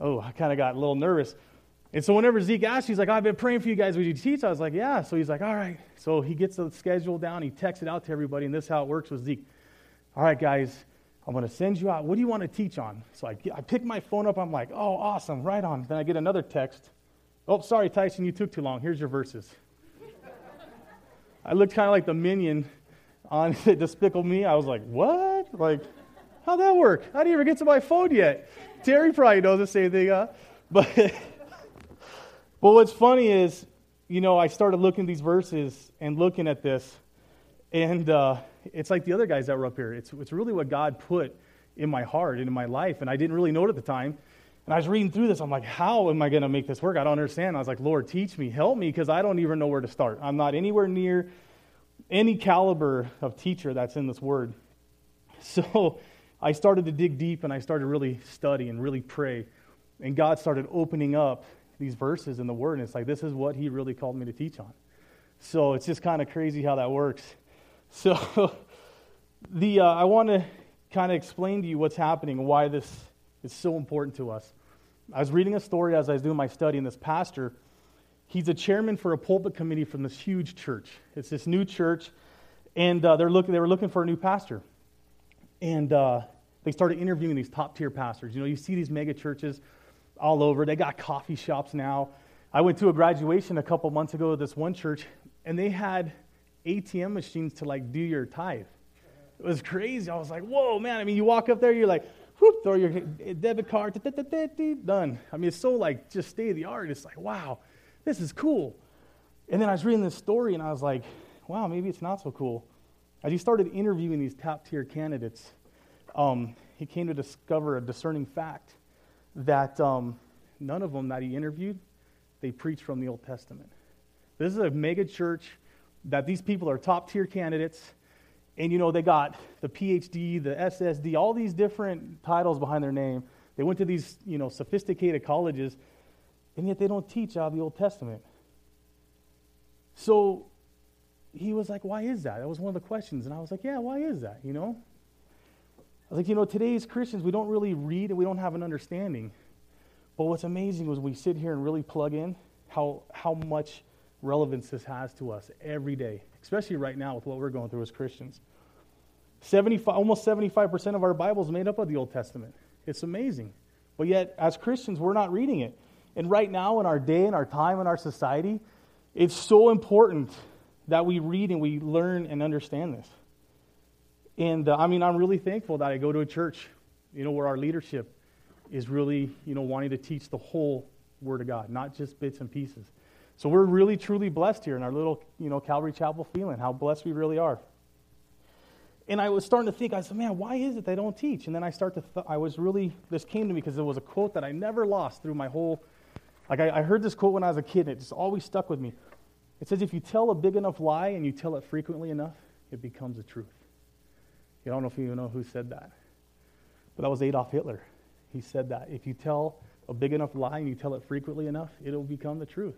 oh, 0.00 0.20
I 0.20 0.32
kind 0.32 0.50
of 0.50 0.58
got 0.58 0.74
a 0.74 0.78
little 0.78 0.96
nervous. 0.96 1.34
And 1.92 2.04
so 2.04 2.14
whenever 2.14 2.40
Zeke 2.40 2.64
asked, 2.64 2.88
he's 2.88 2.98
like, 2.98 3.08
I've 3.08 3.22
been 3.22 3.36
praying 3.36 3.60
for 3.60 3.68
you 3.68 3.76
guys. 3.76 3.96
Would 3.96 4.06
you 4.06 4.14
teach? 4.14 4.42
I 4.42 4.48
was 4.48 4.58
like, 4.58 4.72
yeah. 4.72 5.02
So 5.02 5.16
he's 5.16 5.28
like, 5.28 5.42
all 5.42 5.54
right. 5.54 5.78
So 5.96 6.20
he 6.20 6.34
gets 6.34 6.56
the 6.56 6.70
schedule 6.70 7.18
down. 7.18 7.42
He 7.42 7.50
texts 7.50 7.82
it 7.82 7.88
out 7.88 8.04
to 8.06 8.12
everybody. 8.12 8.46
And 8.46 8.54
this 8.54 8.64
is 8.64 8.68
how 8.68 8.82
it 8.82 8.88
works 8.88 9.10
with 9.10 9.24
Zeke 9.24 9.46
all 10.16 10.22
right, 10.22 10.38
guys, 10.38 10.84
I'm 11.26 11.32
going 11.32 11.46
to 11.46 11.52
send 11.52 11.80
you 11.80 11.90
out. 11.90 12.04
What 12.04 12.14
do 12.14 12.20
you 12.20 12.28
want 12.28 12.42
to 12.42 12.48
teach 12.48 12.78
on? 12.78 13.02
So 13.12 13.26
I, 13.26 13.36
I 13.54 13.60
pick 13.60 13.82
my 13.82 14.00
phone 14.00 14.26
up. 14.26 14.38
I'm 14.38 14.52
like, 14.52 14.70
oh, 14.72 14.96
awesome, 14.96 15.42
right 15.42 15.64
on. 15.64 15.82
Then 15.82 15.98
I 15.98 16.02
get 16.02 16.16
another 16.16 16.42
text. 16.42 16.90
Oh, 17.48 17.60
sorry, 17.60 17.90
Tyson, 17.90 18.24
you 18.24 18.32
took 18.32 18.52
too 18.52 18.62
long. 18.62 18.80
Here's 18.80 19.00
your 19.00 19.08
verses. 19.08 19.50
I 21.44 21.52
looked 21.52 21.74
kind 21.74 21.86
of 21.86 21.92
like 21.92 22.06
the 22.06 22.14
minion 22.14 22.64
on 23.30 23.56
Despicable 23.64 24.22
Me. 24.22 24.44
I 24.44 24.54
was 24.54 24.66
like, 24.66 24.82
what? 24.86 25.58
Like, 25.58 25.82
how'd 26.46 26.60
that 26.60 26.74
work? 26.74 27.04
I 27.12 27.18
didn't 27.18 27.34
even 27.34 27.46
get 27.46 27.58
to 27.58 27.64
my 27.64 27.80
phone 27.80 28.14
yet. 28.14 28.48
Terry 28.82 29.12
probably 29.12 29.40
knows 29.40 29.58
the 29.58 29.66
same 29.66 29.90
thing, 29.90 30.08
huh? 30.08 30.28
But, 30.70 30.88
but 30.96 32.72
what's 32.72 32.92
funny 32.92 33.28
is, 33.28 33.66
you 34.08 34.20
know, 34.20 34.38
I 34.38 34.46
started 34.46 34.78
looking 34.78 35.06
these 35.06 35.20
verses 35.20 35.90
and 36.00 36.18
looking 36.18 36.46
at 36.48 36.62
this, 36.62 36.98
and 37.74 38.08
uh, 38.08 38.36
it's 38.72 38.88
like 38.88 39.04
the 39.04 39.12
other 39.12 39.26
guys 39.26 39.48
that 39.48 39.58
were 39.58 39.66
up 39.66 39.74
here. 39.74 39.92
It's, 39.92 40.12
it's 40.12 40.30
really 40.32 40.52
what 40.52 40.68
God 40.68 41.00
put 41.00 41.34
in 41.76 41.90
my 41.90 42.04
heart 42.04 42.38
and 42.38 42.46
in 42.46 42.54
my 42.54 42.66
life, 42.66 43.00
and 43.00 43.10
I 43.10 43.16
didn't 43.16 43.34
really 43.34 43.50
know 43.50 43.66
it 43.66 43.68
at 43.68 43.74
the 43.74 43.82
time. 43.82 44.16
And 44.64 44.72
I 44.72 44.76
was 44.76 44.86
reading 44.86 45.10
through 45.10 45.26
this. 45.26 45.40
I'm 45.40 45.50
like, 45.50 45.64
how 45.64 46.08
am 46.08 46.22
I 46.22 46.28
going 46.28 46.42
to 46.42 46.48
make 46.48 46.68
this 46.68 46.80
work? 46.80 46.96
I 46.96 47.02
don't 47.02 47.12
understand. 47.12 47.56
I 47.56 47.58
was 47.58 47.66
like, 47.66 47.80
Lord, 47.80 48.06
teach 48.06 48.38
me, 48.38 48.48
help 48.48 48.78
me, 48.78 48.88
because 48.88 49.08
I 49.08 49.22
don't 49.22 49.40
even 49.40 49.58
know 49.58 49.66
where 49.66 49.80
to 49.80 49.88
start. 49.88 50.20
I'm 50.22 50.36
not 50.36 50.54
anywhere 50.54 50.86
near 50.86 51.28
any 52.10 52.36
caliber 52.36 53.10
of 53.20 53.36
teacher 53.36 53.74
that's 53.74 53.96
in 53.96 54.06
this 54.06 54.22
word. 54.22 54.54
So 55.42 55.98
I 56.40 56.52
started 56.52 56.86
to 56.86 56.92
dig 56.92 57.18
deep 57.18 57.44
and 57.44 57.52
I 57.52 57.58
started 57.58 57.82
to 57.82 57.86
really 57.86 58.18
study 58.30 58.70
and 58.70 58.82
really 58.82 59.02
pray. 59.02 59.44
And 60.00 60.16
God 60.16 60.38
started 60.38 60.66
opening 60.70 61.14
up 61.14 61.44
these 61.78 61.94
verses 61.94 62.38
in 62.38 62.46
the 62.46 62.54
word. 62.54 62.78
And 62.78 62.82
it's 62.82 62.94
like, 62.94 63.04
this 63.04 63.22
is 63.22 63.34
what 63.34 63.54
He 63.54 63.68
really 63.68 63.92
called 63.92 64.16
me 64.16 64.24
to 64.24 64.32
teach 64.32 64.58
on. 64.58 64.72
So 65.40 65.74
it's 65.74 65.84
just 65.84 66.00
kind 66.00 66.22
of 66.22 66.30
crazy 66.30 66.62
how 66.62 66.76
that 66.76 66.90
works. 66.90 67.22
So 67.94 68.52
the, 69.50 69.80
uh, 69.80 69.84
I 69.84 70.04
want 70.04 70.28
to 70.28 70.44
kind 70.90 71.12
of 71.12 71.16
explain 71.16 71.62
to 71.62 71.68
you 71.68 71.78
what's 71.78 71.94
happening 71.94 72.38
and 72.40 72.46
why 72.46 72.66
this 72.66 72.92
is 73.44 73.52
so 73.52 73.76
important 73.76 74.16
to 74.16 74.30
us. 74.30 74.52
I 75.12 75.20
was 75.20 75.30
reading 75.30 75.54
a 75.54 75.60
story 75.60 75.94
as 75.94 76.08
I 76.08 76.14
was 76.14 76.22
doing 76.22 76.36
my 76.36 76.48
study, 76.48 76.76
and 76.76 76.84
this 76.84 76.96
pastor, 76.96 77.52
he's 78.26 78.48
a 78.48 78.54
chairman 78.54 78.96
for 78.96 79.12
a 79.12 79.18
pulpit 79.18 79.54
committee 79.54 79.84
from 79.84 80.02
this 80.02 80.18
huge 80.18 80.56
church. 80.56 80.90
It's 81.14 81.28
this 81.28 81.46
new 81.46 81.64
church, 81.64 82.10
and 82.74 83.02
uh, 83.04 83.16
they're 83.16 83.30
looking, 83.30 83.52
they 83.52 83.60
were 83.60 83.68
looking 83.68 83.88
for 83.88 84.02
a 84.02 84.06
new 84.06 84.16
pastor. 84.16 84.60
And 85.62 85.92
uh, 85.92 86.22
they 86.64 86.72
started 86.72 86.98
interviewing 86.98 87.36
these 87.36 87.48
top 87.48 87.78
tier 87.78 87.90
pastors. 87.90 88.34
You 88.34 88.40
know, 88.40 88.46
you 88.46 88.56
see 88.56 88.74
these 88.74 88.90
mega 88.90 89.14
churches 89.14 89.60
all 90.18 90.42
over, 90.42 90.66
they 90.66 90.76
got 90.76 90.98
coffee 90.98 91.36
shops 91.36 91.74
now. 91.74 92.08
I 92.52 92.60
went 92.60 92.78
to 92.78 92.88
a 92.88 92.92
graduation 92.92 93.56
a 93.56 93.62
couple 93.62 93.88
months 93.90 94.14
ago 94.14 94.32
at 94.32 94.40
this 94.40 94.56
one 94.56 94.74
church, 94.74 95.06
and 95.44 95.56
they 95.56 95.70
had 95.70 96.12
ATM 96.66 97.12
machines 97.12 97.52
to 97.54 97.64
like 97.64 97.92
do 97.92 97.98
your 97.98 98.26
tithe. 98.26 98.66
It 99.38 99.44
was 99.44 99.62
crazy. 99.62 100.10
I 100.10 100.16
was 100.16 100.30
like, 100.30 100.42
whoa, 100.42 100.78
man. 100.78 100.98
I 100.98 101.04
mean, 101.04 101.16
you 101.16 101.24
walk 101.24 101.48
up 101.48 101.60
there, 101.60 101.72
you're 101.72 101.86
like, 101.86 102.04
whoop, 102.38 102.62
throw 102.62 102.74
your 102.74 102.90
debit 102.90 103.68
card, 103.68 103.94
done. 104.84 105.18
I 105.32 105.36
mean, 105.36 105.48
it's 105.48 105.56
so 105.56 105.72
like 105.72 106.10
just 106.10 106.30
state 106.30 106.50
of 106.50 106.56
the 106.56 106.64
art. 106.64 106.90
It's 106.90 107.04
like, 107.04 107.18
wow, 107.18 107.58
this 108.04 108.20
is 108.20 108.32
cool. 108.32 108.76
And 109.48 109.60
then 109.60 109.68
I 109.68 109.72
was 109.72 109.84
reading 109.84 110.02
this 110.02 110.14
story 110.14 110.54
and 110.54 110.62
I 110.62 110.70
was 110.70 110.82
like, 110.82 111.02
wow, 111.48 111.66
maybe 111.66 111.88
it's 111.88 112.02
not 112.02 112.22
so 112.22 112.30
cool. 112.30 112.64
As 113.22 113.32
he 113.32 113.38
started 113.38 113.70
interviewing 113.72 114.18
these 114.18 114.34
top 114.34 114.66
tier 114.66 114.84
candidates, 114.84 115.52
um, 116.14 116.54
he 116.76 116.86
came 116.86 117.06
to 117.08 117.14
discover 117.14 117.76
a 117.76 117.80
discerning 117.80 118.26
fact 118.26 118.74
that 119.36 119.78
um, 119.80 120.18
none 120.60 120.82
of 120.82 120.92
them 120.92 121.08
that 121.08 121.22
he 121.22 121.36
interviewed, 121.36 121.78
they 122.40 122.50
preached 122.50 122.82
from 122.82 123.00
the 123.00 123.08
Old 123.08 123.22
Testament. 123.24 123.70
This 124.38 124.52
is 124.52 124.58
a 124.58 124.70
mega 124.70 125.04
church 125.04 125.50
that 126.06 126.26
these 126.26 126.42
people 126.42 126.68
are 126.68 126.78
top 126.78 127.10
tier 127.10 127.26
candidates 127.26 127.94
and 128.56 128.70
you 128.70 128.78
know, 128.78 128.92
they 128.92 129.02
got 129.02 129.36
the 129.60 129.68
PhD, 129.68 130.42
the 130.42 130.54
SSD, 130.54 131.16
all 131.16 131.34
these 131.34 131.52
different 131.52 132.22
titles 132.22 132.58
behind 132.58 132.84
their 132.84 132.92
name. 132.92 133.24
They 133.56 133.64
went 133.64 133.78
to 133.78 133.84
these, 133.84 134.16
you 134.26 134.38
know, 134.38 134.48
sophisticated 134.48 135.24
colleges, 135.24 135.76
and 136.56 136.66
yet 136.68 136.78
they 136.78 136.86
don't 136.86 137.08
teach 137.08 137.36
out 137.36 137.48
of 137.48 137.54
the 137.54 137.60
Old 137.60 137.76
Testament. 137.76 138.22
So 139.96 140.46
he 141.32 141.52
was 141.52 141.68
like, 141.68 141.84
Why 141.84 142.02
is 142.02 142.22
that? 142.24 142.38
That 142.38 142.48
was 142.48 142.60
one 142.60 142.74
of 142.74 142.80
the 142.80 142.86
questions. 142.86 143.26
And 143.26 143.34
I 143.34 143.40
was 143.40 143.50
like, 143.50 143.64
Yeah, 143.64 143.78
why 143.78 143.98
is 143.98 144.20
that? 144.20 144.40
You 144.44 144.52
know? 144.52 144.76
I 145.78 146.14
was 146.14 146.18
like, 146.18 146.28
You 146.28 146.36
know, 146.36 146.44
today's 146.44 146.86
Christians, 146.86 147.22
we 147.22 147.32
don't 147.32 147.48
really 147.48 147.74
read 147.74 148.10
and 148.10 148.18
we 148.18 148.24
don't 148.24 148.38
have 148.38 148.54
an 148.54 148.62
understanding. 148.62 149.32
But 150.16 150.24
what's 150.24 150.44
amazing 150.44 150.86
was 150.86 151.00
we 151.00 151.14
sit 151.14 151.36
here 151.36 151.52
and 151.52 151.64
really 151.64 151.82
plug 151.82 152.14
in 152.14 152.36
how, 152.68 153.02
how 153.12 153.34
much 153.34 153.82
relevance 154.24 154.70
this 154.70 154.84
has 154.84 155.14
to 155.14 155.30
us 155.30 155.50
every 155.62 155.94
day 155.94 156.22
especially 156.44 156.76
right 156.76 156.98
now 156.98 157.14
with 157.14 157.24
what 157.24 157.38
we're 157.38 157.48
going 157.48 157.70
through 157.70 157.80
as 157.80 157.90
Christians. 157.90 158.38
75, 159.40 159.94
almost 159.94 160.26
75% 160.26 160.94
of 160.94 161.02
our 161.02 161.14
Bible 161.14 161.42
is 161.42 161.50
made 161.50 161.66
up 161.66 161.78
of 161.78 161.88
the 161.88 161.96
Old 161.96 162.12
Testament. 162.12 162.54
It's 162.86 163.02
amazing. 163.02 163.54
But 163.96 164.08
yet, 164.08 164.34
as 164.38 164.58
Christians, 164.58 165.00
we're 165.00 165.14
not 165.14 165.32
reading 165.32 165.60
it. 165.60 165.76
And 166.16 166.30
right 166.30 166.50
now, 166.50 166.80
in 166.80 166.86
our 166.86 166.98
day, 166.98 167.24
in 167.24 167.32
our 167.32 167.46
time, 167.46 167.80
in 167.80 167.86
our 167.86 167.96
society, 167.96 168.60
it's 169.14 169.34
so 169.34 169.70
important 169.70 170.30
that 170.88 171.06
we 171.06 171.18
read 171.18 171.50
and 171.50 171.62
we 171.62 171.80
learn 171.80 172.26
and 172.26 172.42
understand 172.42 172.92
this. 172.92 173.08
And 174.36 174.68
uh, 174.68 174.76
I 174.76 174.86
mean, 174.86 175.02
I'm 175.02 175.16
really 175.16 175.38
thankful 175.38 175.78
that 175.78 175.90
I 175.90 175.96
go 175.96 176.12
to 176.12 176.20
a 176.20 176.26
church, 176.26 176.68
you 177.14 177.24
know, 177.24 177.30
where 177.30 177.46
our 177.46 177.56
leadership 177.56 178.14
is 178.70 178.90
really, 178.90 179.30
you 179.46 179.54
know, 179.54 179.62
wanting 179.62 179.90
to 179.90 179.98
teach 179.98 180.28
the 180.28 180.38
whole 180.38 180.90
Word 181.22 181.40
of 181.40 181.46
God, 181.46 181.70
not 181.70 181.96
just 181.96 182.20
bits 182.20 182.40
and 182.40 182.50
pieces. 182.50 182.92
So 183.36 183.48
we're 183.48 183.64
really, 183.64 183.96
truly 183.96 184.28
blessed 184.28 184.64
here 184.64 184.76
in 184.76 184.82
our 184.82 184.92
little, 184.92 185.22
you 185.38 185.50
know, 185.50 185.60
Calvary 185.60 185.92
Chapel 185.92 186.24
feeling, 186.24 186.58
how 186.58 186.72
blessed 186.72 187.04
we 187.04 187.12
really 187.12 187.38
are. 187.38 187.58
And 189.08 189.20
I 189.20 189.28
was 189.28 189.44
starting 189.44 189.70
to 189.70 189.76
think, 189.76 189.92
I 189.92 190.00
said, 190.00 190.16
man, 190.16 190.38
why 190.38 190.54
is 190.54 190.76
it 190.76 190.86
they 190.86 190.94
don't 190.94 191.16
teach? 191.16 191.46
And 191.46 191.54
then 191.54 191.62
I 191.62 191.70
start 191.70 191.94
to, 191.94 192.00
th- 192.00 192.24
I 192.28 192.36
was 192.38 192.58
really, 192.58 192.96
this 193.10 193.24
came 193.24 193.48
to 193.48 193.54
me 193.54 193.60
because 193.60 193.76
it 193.76 193.82
was 193.82 193.96
a 193.96 194.00
quote 194.00 194.32
that 194.34 194.44
I 194.44 194.52
never 194.52 194.86
lost 194.86 195.20
through 195.22 195.34
my 195.34 195.48
whole, 195.48 195.82
like 196.48 196.60
I, 196.60 196.70
I 196.70 196.82
heard 196.82 197.02
this 197.02 197.14
quote 197.14 197.32
when 197.32 197.42
I 197.42 197.48
was 197.48 197.58
a 197.58 197.62
kid, 197.62 197.80
and 197.80 197.90
it 197.90 197.98
just 197.98 198.12
always 198.12 198.44
stuck 198.44 198.70
with 198.70 198.80
me. 198.80 198.92
It 199.60 199.68
says, 199.68 199.82
if 199.82 199.92
you 199.92 200.00
tell 200.00 200.30
a 200.30 200.34
big 200.34 200.56
enough 200.56 200.80
lie 200.80 201.08
and 201.08 201.26
you 201.26 201.32
tell 201.32 201.56
it 201.56 201.64
frequently 201.64 202.10
enough, 202.10 202.34
it 202.72 202.80
becomes 202.80 203.18
a 203.18 203.22
truth. 203.22 203.46
You 204.64 204.72
don't 204.72 204.82
know 204.82 204.88
if 204.88 204.96
you 204.96 205.14
know 205.14 205.28
who 205.28 205.44
said 205.44 205.68
that. 205.70 205.90
But 206.96 207.02
that 207.02 207.10
was 207.10 207.20
Adolf 207.20 207.50
Hitler. 207.50 207.82
He 208.32 208.40
said 208.40 208.70
that. 208.70 208.88
If 208.90 209.06
you 209.06 209.12
tell 209.12 209.56
a 209.88 209.94
big 209.94 210.12
enough 210.12 210.34
lie 210.34 210.58
and 210.58 210.68
you 210.68 210.74
tell 210.74 210.94
it 210.94 211.04
frequently 211.04 211.46
enough, 211.46 211.70
it'll 211.84 212.02
become 212.02 212.38
the 212.38 212.46
truth. 212.46 212.76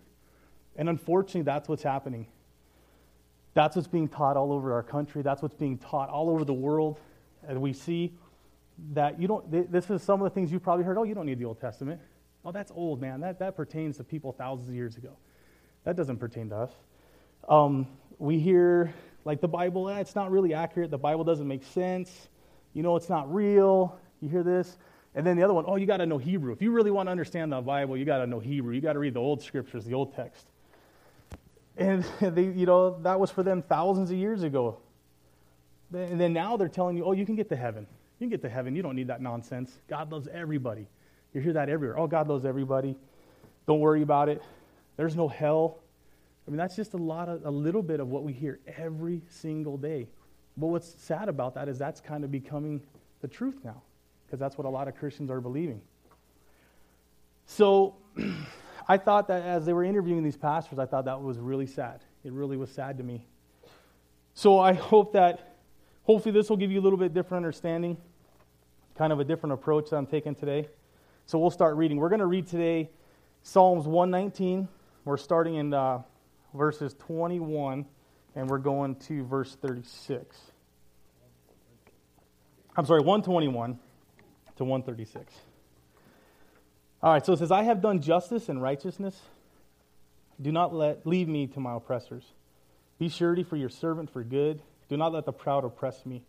And 0.77 0.87
unfortunately, 0.89 1.41
that's 1.41 1.67
what's 1.67 1.83
happening. 1.83 2.27
That's 3.53 3.75
what's 3.75 3.87
being 3.87 4.07
taught 4.07 4.37
all 4.37 4.53
over 4.53 4.73
our 4.73 4.83
country. 4.83 5.23
That's 5.23 5.41
what's 5.41 5.55
being 5.55 5.79
taught 5.79 6.09
all 6.09 6.29
over 6.29 6.45
the 6.45 6.53
world. 6.53 6.99
And 7.47 7.61
we 7.61 7.73
see 7.73 8.13
that 8.93 9.19
you 9.19 9.27
don't, 9.27 9.71
this 9.71 9.89
is 9.89 10.03
some 10.03 10.21
of 10.21 10.25
the 10.25 10.29
things 10.29 10.51
you 10.51 10.59
probably 10.59 10.85
heard. 10.85 10.97
Oh, 10.97 11.03
you 11.03 11.15
don't 11.15 11.25
need 11.25 11.39
the 11.39 11.45
Old 11.45 11.59
Testament. 11.59 11.99
Oh, 12.45 12.51
that's 12.51 12.71
old, 12.75 13.01
man. 13.01 13.19
That, 13.21 13.39
that 13.39 13.55
pertains 13.55 13.97
to 13.97 14.03
people 14.03 14.31
thousands 14.31 14.69
of 14.69 14.75
years 14.75 14.95
ago. 14.95 15.17
That 15.83 15.95
doesn't 15.95 16.17
pertain 16.17 16.49
to 16.49 16.57
us. 16.57 16.71
Um, 17.49 17.87
we 18.19 18.39
hear, 18.39 18.93
like, 19.25 19.41
the 19.41 19.47
Bible, 19.47 19.89
eh, 19.89 19.99
it's 19.99 20.15
not 20.15 20.31
really 20.31 20.53
accurate. 20.53 20.91
The 20.91 20.97
Bible 20.97 21.23
doesn't 21.23 21.47
make 21.47 21.63
sense. 21.63 22.29
You 22.73 22.83
know, 22.83 22.95
it's 22.95 23.09
not 23.09 23.33
real. 23.33 23.97
You 24.21 24.29
hear 24.29 24.43
this. 24.43 24.77
And 25.15 25.25
then 25.25 25.35
the 25.35 25.43
other 25.43 25.53
one, 25.53 25.65
oh, 25.67 25.77
you 25.77 25.87
got 25.87 25.97
to 25.97 26.05
know 26.05 26.19
Hebrew. 26.19 26.53
If 26.53 26.61
you 26.61 26.71
really 26.71 26.91
want 26.91 27.07
to 27.07 27.11
understand 27.11 27.51
the 27.51 27.61
Bible, 27.61 27.97
you 27.97 28.05
got 28.05 28.19
to 28.19 28.27
know 28.27 28.39
Hebrew. 28.39 28.73
You 28.75 28.81
got 28.81 28.93
to 28.93 28.99
read 28.99 29.15
the 29.15 29.19
old 29.19 29.41
scriptures, 29.41 29.83
the 29.83 29.95
old 29.95 30.15
text. 30.15 30.45
And 31.77 32.03
they, 32.21 32.43
you 32.43 32.65
know, 32.65 32.99
that 33.01 33.19
was 33.19 33.31
for 33.31 33.43
them 33.43 33.61
thousands 33.61 34.11
of 34.11 34.17
years 34.17 34.43
ago. 34.43 34.79
And 35.93 36.19
then 36.19 36.33
now 36.33 36.57
they're 36.57 36.67
telling 36.67 36.97
you, 36.97 37.05
oh, 37.05 37.13
you 37.13 37.25
can 37.25 37.35
get 37.35 37.49
to 37.49 37.55
heaven. 37.55 37.87
You 38.19 38.25
can 38.25 38.29
get 38.29 38.41
to 38.41 38.49
heaven. 38.49 38.75
You 38.75 38.81
don't 38.81 38.95
need 38.95 39.07
that 39.07 39.21
nonsense. 39.21 39.77
God 39.87 40.11
loves 40.11 40.27
everybody. 40.27 40.87
You 41.33 41.41
hear 41.41 41.53
that 41.53 41.69
everywhere. 41.69 41.97
Oh, 41.97 42.07
God 42.07 42.27
loves 42.27 42.45
everybody. 42.45 42.95
Don't 43.67 43.79
worry 43.79 44.01
about 44.01 44.27
it. 44.27 44.41
There's 44.97 45.15
no 45.15 45.27
hell. 45.27 45.79
I 46.47 46.51
mean, 46.51 46.57
that's 46.57 46.75
just 46.75 46.93
a 46.93 46.97
lot 46.97 47.29
of 47.29 47.45
a 47.45 47.51
little 47.51 47.83
bit 47.83 47.99
of 47.99 48.07
what 48.07 48.23
we 48.23 48.33
hear 48.33 48.59
every 48.77 49.21
single 49.29 49.77
day. 49.77 50.07
But 50.55 50.67
what's 50.67 50.95
sad 51.01 51.29
about 51.29 51.53
that 51.55 51.67
is 51.67 51.77
that's 51.77 52.01
kind 52.01 52.23
of 52.23 52.31
becoming 52.31 52.81
the 53.21 53.27
truth 53.27 53.59
now, 53.63 53.81
because 54.25 54.39
that's 54.39 54.57
what 54.57 54.65
a 54.65 54.69
lot 54.69 54.87
of 54.87 54.95
Christians 54.95 55.29
are 55.29 55.41
believing. 55.41 55.81
So 57.45 57.95
I 58.87 58.97
thought 58.97 59.27
that 59.27 59.43
as 59.43 59.65
they 59.65 59.73
were 59.73 59.83
interviewing 59.83 60.23
these 60.23 60.37
pastors, 60.37 60.79
I 60.79 60.85
thought 60.85 61.05
that 61.05 61.21
was 61.21 61.37
really 61.37 61.67
sad. 61.67 62.01
It 62.23 62.31
really 62.31 62.55
was 62.55 62.71
sad 62.71 62.97
to 62.97 63.03
me. 63.03 63.25
So 64.33 64.59
I 64.59 64.73
hope 64.73 65.13
that, 65.13 65.57
hopefully, 66.03 66.31
this 66.31 66.49
will 66.49 66.57
give 66.57 66.71
you 66.71 66.79
a 66.79 66.83
little 66.83 66.99
bit 66.99 67.13
different 67.13 67.43
understanding, 67.43 67.97
kind 68.95 69.11
of 69.11 69.19
a 69.19 69.25
different 69.25 69.53
approach 69.53 69.89
that 69.89 69.97
I'm 69.97 70.05
taking 70.05 70.35
today. 70.35 70.69
So 71.25 71.37
we'll 71.37 71.51
start 71.51 71.75
reading. 71.75 71.97
We're 71.97 72.09
going 72.09 72.19
to 72.19 72.27
read 72.27 72.47
today 72.47 72.89
Psalms 73.43 73.85
119. 73.85 74.67
We're 75.03 75.17
starting 75.17 75.55
in 75.55 75.73
uh, 75.73 76.01
verses 76.53 76.95
21, 76.99 77.85
and 78.35 78.49
we're 78.49 78.57
going 78.57 78.95
to 78.95 79.25
verse 79.25 79.55
36. 79.55 80.37
I'm 82.77 82.85
sorry, 82.85 83.01
121 83.01 83.79
to 84.57 84.63
136. 84.63 85.33
All 87.01 87.13
right, 87.13 87.25
so 87.25 87.33
it 87.33 87.39
says, 87.39 87.51
I 87.51 87.63
have 87.63 87.81
done 87.81 88.01
justice 88.01 88.49
and 88.49 88.61
righteousness. 88.61 89.19
Do 90.41 90.51
not 90.51 90.73
let 90.73 91.05
leave 91.05 91.27
me 91.27 91.47
to 91.47 91.59
my 91.59 91.75
oppressors. 91.75 92.23
Be 92.99 93.09
surety 93.09 93.43
for 93.43 93.55
your 93.55 93.69
servant 93.69 94.09
for 94.09 94.23
good. 94.23 94.61
Do 94.89 94.97
not 94.97 95.13
let 95.13 95.25
the 95.25 95.33
proud 95.33 95.63
oppress 95.63 96.05
me. 96.05 96.23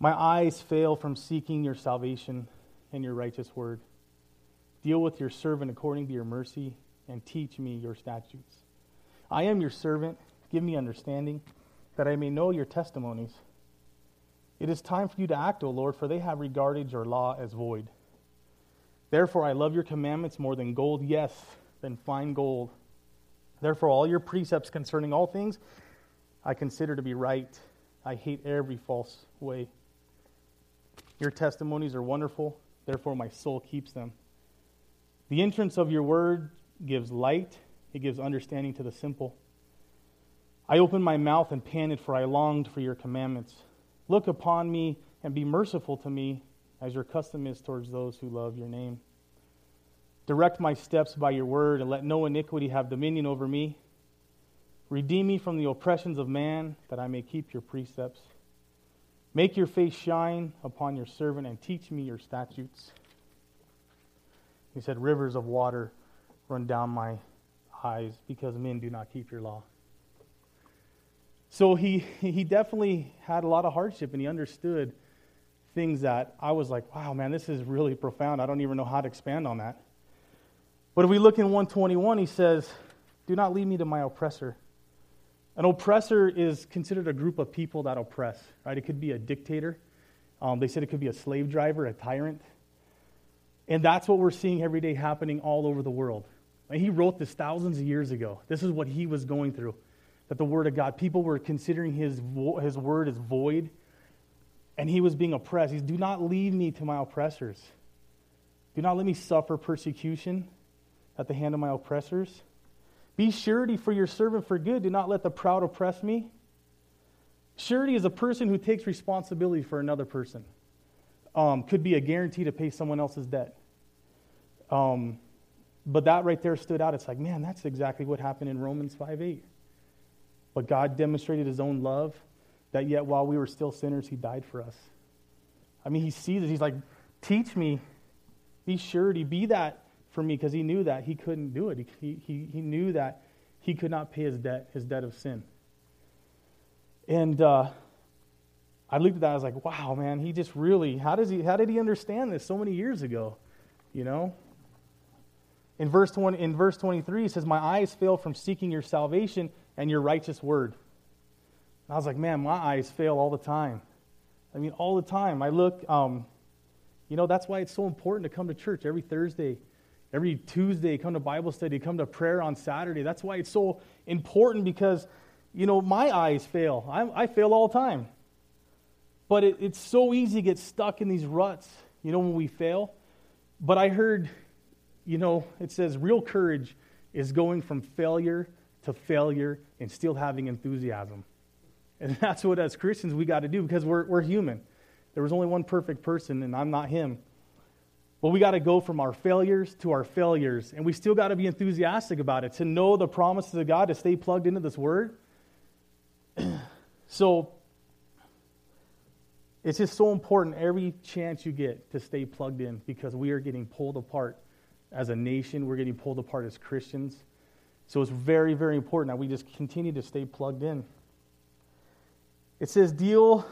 My 0.00 0.12
eyes 0.12 0.60
fail 0.62 0.96
from 0.96 1.16
seeking 1.16 1.64
your 1.64 1.74
salvation 1.74 2.48
and 2.92 3.04
your 3.04 3.14
righteous 3.14 3.50
word. 3.54 3.80
Deal 4.82 5.02
with 5.02 5.20
your 5.20 5.30
servant 5.30 5.70
according 5.70 6.06
to 6.06 6.12
your 6.12 6.24
mercy 6.24 6.74
and 7.08 7.24
teach 7.26 7.58
me 7.58 7.74
your 7.74 7.94
statutes. 7.94 8.56
I 9.30 9.42
am 9.44 9.60
your 9.60 9.70
servant. 9.70 10.18
give 10.50 10.62
me 10.62 10.76
understanding, 10.76 11.42
that 11.96 12.08
I 12.08 12.16
may 12.16 12.30
know 12.30 12.50
your 12.50 12.64
testimonies. 12.64 13.32
It 14.58 14.70
is 14.70 14.80
time 14.80 15.08
for 15.08 15.20
you 15.20 15.26
to 15.26 15.38
act, 15.38 15.62
O 15.62 15.70
Lord, 15.70 15.94
for 15.94 16.08
they 16.08 16.20
have 16.20 16.40
regarded 16.40 16.90
your 16.90 17.04
law 17.04 17.36
as 17.38 17.52
void. 17.52 17.88
Therefore, 19.10 19.44
I 19.44 19.52
love 19.52 19.74
your 19.74 19.84
commandments 19.84 20.38
more 20.38 20.54
than 20.54 20.74
gold, 20.74 21.02
yes, 21.02 21.32
than 21.80 21.96
fine 21.96 22.34
gold. 22.34 22.70
Therefore, 23.60 23.88
all 23.88 24.06
your 24.06 24.20
precepts 24.20 24.70
concerning 24.70 25.12
all 25.12 25.26
things 25.26 25.58
I 26.44 26.54
consider 26.54 26.94
to 26.96 27.02
be 27.02 27.14
right. 27.14 27.58
I 28.04 28.14
hate 28.14 28.46
every 28.46 28.76
false 28.76 29.26
way. 29.40 29.68
Your 31.18 31.30
testimonies 31.30 31.94
are 31.94 32.02
wonderful, 32.02 32.56
therefore, 32.86 33.16
my 33.16 33.28
soul 33.28 33.60
keeps 33.60 33.92
them. 33.92 34.12
The 35.28 35.42
entrance 35.42 35.76
of 35.76 35.90
your 35.90 36.02
word 36.02 36.50
gives 36.86 37.10
light, 37.10 37.58
it 37.92 37.98
gives 38.00 38.20
understanding 38.20 38.72
to 38.74 38.82
the 38.82 38.92
simple. 38.92 39.34
I 40.68 40.78
opened 40.78 41.02
my 41.02 41.16
mouth 41.16 41.50
and 41.50 41.64
panted, 41.64 42.00
for 42.00 42.14
I 42.14 42.24
longed 42.24 42.68
for 42.68 42.80
your 42.80 42.94
commandments. 42.94 43.54
Look 44.06 44.26
upon 44.28 44.70
me 44.70 44.98
and 45.24 45.34
be 45.34 45.44
merciful 45.44 45.96
to 45.98 46.10
me, 46.10 46.42
as 46.80 46.94
your 46.94 47.04
custom 47.04 47.46
is 47.46 47.60
towards 47.60 47.90
those 47.90 48.16
who 48.16 48.28
love 48.28 48.56
your 48.56 48.68
name. 48.68 49.00
Direct 50.26 50.60
my 50.60 50.74
steps 50.74 51.14
by 51.14 51.30
your 51.30 51.46
word, 51.46 51.80
and 51.80 51.88
let 51.88 52.04
no 52.04 52.26
iniquity 52.26 52.68
have 52.68 52.90
dominion 52.90 53.26
over 53.26 53.48
me. 53.48 53.78
Redeem 54.90 55.26
me 55.26 55.38
from 55.38 55.58
the 55.58 55.64
oppressions 55.64 56.18
of 56.18 56.28
man, 56.28 56.76
that 56.88 56.98
I 56.98 57.08
may 57.08 57.22
keep 57.22 57.52
your 57.52 57.62
precepts. 57.62 58.20
Make 59.34 59.56
your 59.56 59.66
face 59.66 59.94
shine 59.94 60.52
upon 60.62 60.96
your 60.96 61.06
servant, 61.06 61.46
and 61.46 61.60
teach 61.60 61.90
me 61.90 62.02
your 62.02 62.18
statutes. 62.18 62.92
He 64.74 64.80
said, 64.80 65.02
Rivers 65.02 65.34
of 65.34 65.46
water 65.46 65.92
run 66.48 66.66
down 66.66 66.90
my 66.90 67.18
eyes 67.82 68.12
because 68.26 68.56
men 68.56 68.80
do 68.80 68.90
not 68.90 69.12
keep 69.12 69.30
your 69.30 69.40
law. 69.40 69.62
So 71.50 71.74
he, 71.74 72.04
he 72.20 72.44
definitely 72.44 73.14
had 73.22 73.44
a 73.44 73.48
lot 73.48 73.64
of 73.64 73.72
hardship 73.72 74.12
and 74.12 74.20
he 74.20 74.28
understood 74.28 74.92
things 75.78 76.00
that 76.00 76.34
I 76.40 76.50
was 76.50 76.70
like, 76.70 76.92
wow, 76.92 77.12
man, 77.12 77.30
this 77.30 77.48
is 77.48 77.62
really 77.62 77.94
profound. 77.94 78.42
I 78.42 78.46
don't 78.46 78.60
even 78.62 78.76
know 78.76 78.84
how 78.84 79.00
to 79.00 79.06
expand 79.06 79.46
on 79.46 79.58
that. 79.58 79.80
But 80.96 81.04
if 81.04 81.08
we 81.08 81.20
look 81.20 81.38
in 81.38 81.44
121, 81.44 82.18
he 82.18 82.26
says, 82.26 82.68
Do 83.28 83.36
not 83.36 83.54
lead 83.54 83.64
me 83.68 83.76
to 83.76 83.84
my 83.84 84.00
oppressor. 84.00 84.56
An 85.54 85.64
oppressor 85.64 86.28
is 86.28 86.66
considered 86.66 87.06
a 87.06 87.12
group 87.12 87.38
of 87.38 87.52
people 87.52 87.84
that 87.84 87.96
oppress, 87.96 88.42
right? 88.64 88.76
It 88.76 88.86
could 88.86 88.98
be 88.98 89.12
a 89.12 89.20
dictator. 89.20 89.78
Um, 90.42 90.58
they 90.58 90.66
said 90.66 90.82
it 90.82 90.86
could 90.86 90.98
be 90.98 91.06
a 91.06 91.12
slave 91.12 91.48
driver, 91.48 91.86
a 91.86 91.92
tyrant. 91.92 92.42
And 93.68 93.80
that's 93.80 94.08
what 94.08 94.18
we're 94.18 94.32
seeing 94.32 94.64
every 94.64 94.80
day 94.80 94.94
happening 94.94 95.38
all 95.42 95.64
over 95.64 95.84
the 95.84 95.92
world. 95.92 96.24
And 96.70 96.80
he 96.80 96.90
wrote 96.90 97.20
this 97.20 97.30
thousands 97.34 97.78
of 97.78 97.84
years 97.84 98.10
ago. 98.10 98.40
This 98.48 98.64
is 98.64 98.72
what 98.72 98.88
he 98.88 99.06
was 99.06 99.24
going 99.24 99.52
through 99.52 99.76
that 100.26 100.38
the 100.38 100.44
Word 100.44 100.66
of 100.66 100.74
God, 100.74 100.96
people 100.96 101.22
were 101.22 101.38
considering 101.38 101.92
his, 101.92 102.20
his 102.60 102.76
Word 102.76 103.08
as 103.08 103.16
void, 103.16 103.70
and 104.78 104.88
he 104.88 105.00
was 105.00 105.16
being 105.16 105.32
oppressed. 105.32 105.72
He 105.72 105.80
He's, 105.80 105.82
Do 105.82 105.98
not 105.98 106.22
leave 106.22 106.54
me 106.54 106.70
to 106.72 106.84
my 106.84 107.02
oppressors. 107.02 107.60
Do 108.76 108.80
not 108.80 108.96
let 108.96 109.04
me 109.04 109.12
suffer 109.12 109.56
persecution 109.56 110.48
at 111.18 111.26
the 111.26 111.34
hand 111.34 111.52
of 111.52 111.60
my 111.60 111.70
oppressors. 111.70 112.42
Be 113.16 113.32
surety 113.32 113.76
for 113.76 113.90
your 113.90 114.06
servant 114.06 114.46
for 114.46 114.56
good. 114.56 114.84
Do 114.84 114.90
not 114.90 115.08
let 115.08 115.24
the 115.24 115.30
proud 115.30 115.64
oppress 115.64 116.00
me. 116.04 116.28
Surety 117.56 117.96
is 117.96 118.04
a 118.04 118.10
person 118.10 118.48
who 118.48 118.56
takes 118.56 118.86
responsibility 118.86 119.64
for 119.64 119.80
another 119.80 120.04
person. 120.04 120.44
Um, 121.34 121.64
could 121.64 121.82
be 121.82 121.94
a 121.94 122.00
guarantee 122.00 122.44
to 122.44 122.52
pay 122.52 122.70
someone 122.70 123.00
else's 123.00 123.26
debt. 123.26 123.56
Um, 124.70 125.18
but 125.84 126.04
that 126.04 126.24
right 126.24 126.40
there 126.40 126.54
stood 126.54 126.80
out. 126.80 126.94
It's 126.94 127.08
like, 127.08 127.18
man, 127.18 127.42
that's 127.42 127.64
exactly 127.64 128.06
what 128.06 128.20
happened 128.20 128.48
in 128.48 128.60
Romans 128.60 128.94
5 128.94 129.20
8. 129.20 129.44
But 130.54 130.68
God 130.68 130.96
demonstrated 130.96 131.48
his 131.48 131.58
own 131.58 131.82
love 131.82 132.14
that 132.72 132.88
yet 132.88 133.06
while 133.06 133.26
we 133.26 133.38
were 133.38 133.46
still 133.46 133.72
sinners, 133.72 134.08
he 134.08 134.16
died 134.16 134.44
for 134.44 134.62
us. 134.62 134.76
I 135.84 135.88
mean, 135.88 136.02
he 136.02 136.10
sees 136.10 136.42
it. 136.42 136.48
He's 136.48 136.60
like, 136.60 136.74
teach 137.22 137.56
me, 137.56 137.80
be 138.66 138.76
surety, 138.76 139.24
be 139.24 139.46
that 139.46 139.84
for 140.10 140.22
me, 140.22 140.36
because 140.36 140.52
he 140.52 140.62
knew 140.62 140.84
that 140.84 141.04
he 141.04 141.14
couldn't 141.14 141.54
do 141.54 141.70
it. 141.70 141.86
He, 142.00 142.18
he, 142.26 142.48
he 142.52 142.60
knew 142.60 142.92
that 142.92 143.22
he 143.60 143.74
could 143.74 143.90
not 143.90 144.12
pay 144.12 144.24
his 144.24 144.38
debt, 144.38 144.68
his 144.72 144.84
debt 144.84 145.04
of 145.04 145.14
sin. 145.14 145.42
And 147.06 147.40
uh, 147.40 147.70
I 148.90 148.98
looked 148.98 149.16
at 149.16 149.20
that, 149.22 149.30
I 149.30 149.34
was 149.34 149.42
like, 149.42 149.64
wow, 149.64 149.94
man, 149.94 150.18
he 150.18 150.32
just 150.32 150.54
really, 150.54 150.98
how, 150.98 151.16
does 151.16 151.30
he, 151.30 151.42
how 151.42 151.56
did 151.56 151.68
he 151.68 151.80
understand 151.80 152.32
this 152.32 152.44
so 152.44 152.58
many 152.58 152.72
years 152.72 153.02
ago? 153.02 153.38
You 153.94 154.04
know? 154.04 154.34
In 155.78 155.88
verse, 155.88 156.10
20, 156.10 156.38
in 156.38 156.56
verse 156.56 156.76
23, 156.76 157.22
he 157.22 157.28
says, 157.28 157.46
My 157.46 157.58
eyes 157.58 157.94
fail 157.94 158.16
from 158.16 158.34
seeking 158.34 158.70
your 158.70 158.82
salvation 158.82 159.50
and 159.76 159.90
your 159.90 160.00
righteous 160.00 160.42
word. 160.42 160.74
And 161.88 161.94
I 161.94 161.96
was 161.96 162.06
like, 162.06 162.16
man, 162.16 162.40
my 162.40 162.52
eyes 162.52 162.90
fail 162.90 163.18
all 163.18 163.30
the 163.30 163.38
time. 163.38 163.80
I 164.54 164.58
mean, 164.58 164.72
all 164.72 164.96
the 164.96 165.02
time. 165.02 165.42
I 165.42 165.48
look, 165.48 165.84
um, 165.88 166.26
you 167.08 167.16
know, 167.16 167.26
that's 167.26 167.48
why 167.48 167.60
it's 167.60 167.72
so 167.72 167.86
important 167.86 168.30
to 168.30 168.34
come 168.34 168.48
to 168.48 168.54
church 168.54 168.84
every 168.84 169.00
Thursday, 169.00 169.56
every 170.12 170.36
Tuesday, 170.36 170.98
come 170.98 171.14
to 171.14 171.20
Bible 171.20 171.50
study, 171.50 171.78
come 171.78 171.98
to 171.98 172.06
prayer 172.06 172.42
on 172.42 172.54
Saturday. 172.54 173.02
That's 173.02 173.22
why 173.22 173.36
it's 173.36 173.50
so 173.50 173.80
important 174.06 174.64
because, 174.64 175.06
you 175.54 175.66
know, 175.66 175.80
my 175.80 176.10
eyes 176.10 176.44
fail. 176.44 176.86
I, 176.90 177.22
I 177.22 177.26
fail 177.26 177.54
all 177.54 177.68
the 177.68 177.78
time. 177.78 178.08
But 179.28 179.44
it, 179.44 179.56
it's 179.60 179.78
so 179.78 180.12
easy 180.12 180.36
to 180.36 180.42
get 180.42 180.58
stuck 180.58 181.00
in 181.00 181.08
these 181.08 181.24
ruts, 181.24 181.68
you 182.02 182.12
know, 182.12 182.18
when 182.18 182.34
we 182.34 182.46
fail. 182.46 182.92
But 183.60 183.78
I 183.78 183.88
heard, 183.88 184.28
you 185.06 185.18
know, 185.18 185.44
it 185.58 185.72
says 185.72 185.96
real 185.96 186.20
courage 186.20 186.76
is 187.14 187.32
going 187.32 187.62
from 187.62 187.80
failure 187.80 188.48
to 188.84 188.92
failure 188.92 189.58
and 189.80 189.90
still 189.90 190.14
having 190.14 190.46
enthusiasm. 190.46 191.24
And 192.00 192.16
that's 192.20 192.44
what, 192.44 192.58
as 192.58 192.76
Christians, 192.76 193.14
we 193.14 193.24
got 193.24 193.40
to 193.40 193.48
do 193.48 193.62
because 193.62 193.84
we're, 193.84 194.04
we're 194.04 194.22
human. 194.22 194.60
There 195.14 195.22
was 195.22 195.32
only 195.32 195.46
one 195.46 195.64
perfect 195.64 196.02
person, 196.02 196.42
and 196.42 196.54
I'm 196.54 196.70
not 196.70 196.88
him. 196.88 197.18
But 198.20 198.30
we 198.30 198.40
got 198.40 198.52
to 198.52 198.60
go 198.60 198.80
from 198.80 199.00
our 199.00 199.12
failures 199.12 199.74
to 199.80 199.92
our 199.92 200.04
failures, 200.04 200.72
and 200.74 200.84
we 200.84 200.92
still 200.92 201.14
got 201.14 201.28
to 201.28 201.36
be 201.36 201.46
enthusiastic 201.46 202.18
about 202.18 202.44
it, 202.44 202.54
to 202.54 202.64
know 202.64 202.96
the 202.96 203.06
promises 203.06 203.54
of 203.54 203.66
God, 203.66 203.88
to 203.88 203.94
stay 203.94 204.16
plugged 204.16 204.46
into 204.46 204.60
this 204.60 204.76
word. 204.76 205.16
so, 207.06 207.52
it's 209.64 209.78
just 209.78 209.94
so 209.94 210.12
important 210.12 210.56
every 210.56 210.94
chance 211.02 211.44
you 211.44 211.52
get 211.52 211.90
to 211.90 212.00
stay 212.00 212.24
plugged 212.24 212.60
in 212.60 212.80
because 212.86 213.14
we 213.14 213.30
are 213.30 213.40
getting 213.40 213.66
pulled 213.66 213.96
apart 213.96 214.38
as 214.92 215.10
a 215.10 215.16
nation, 215.16 215.66
we're 215.66 215.76
getting 215.76 215.94
pulled 215.94 216.18
apart 216.18 216.46
as 216.46 216.56
Christians. 216.56 217.24
So 217.86 218.02
it's 218.02 218.10
very, 218.10 218.54
very 218.54 218.76
important 218.76 219.08
that 219.08 219.18
we 219.18 219.28
just 219.28 219.50
continue 219.54 219.92
to 219.92 220.02
stay 220.02 220.24
plugged 220.24 220.62
in. 220.62 220.84
It 222.60 222.68
says, 222.68 222.92
Deal 222.92 223.46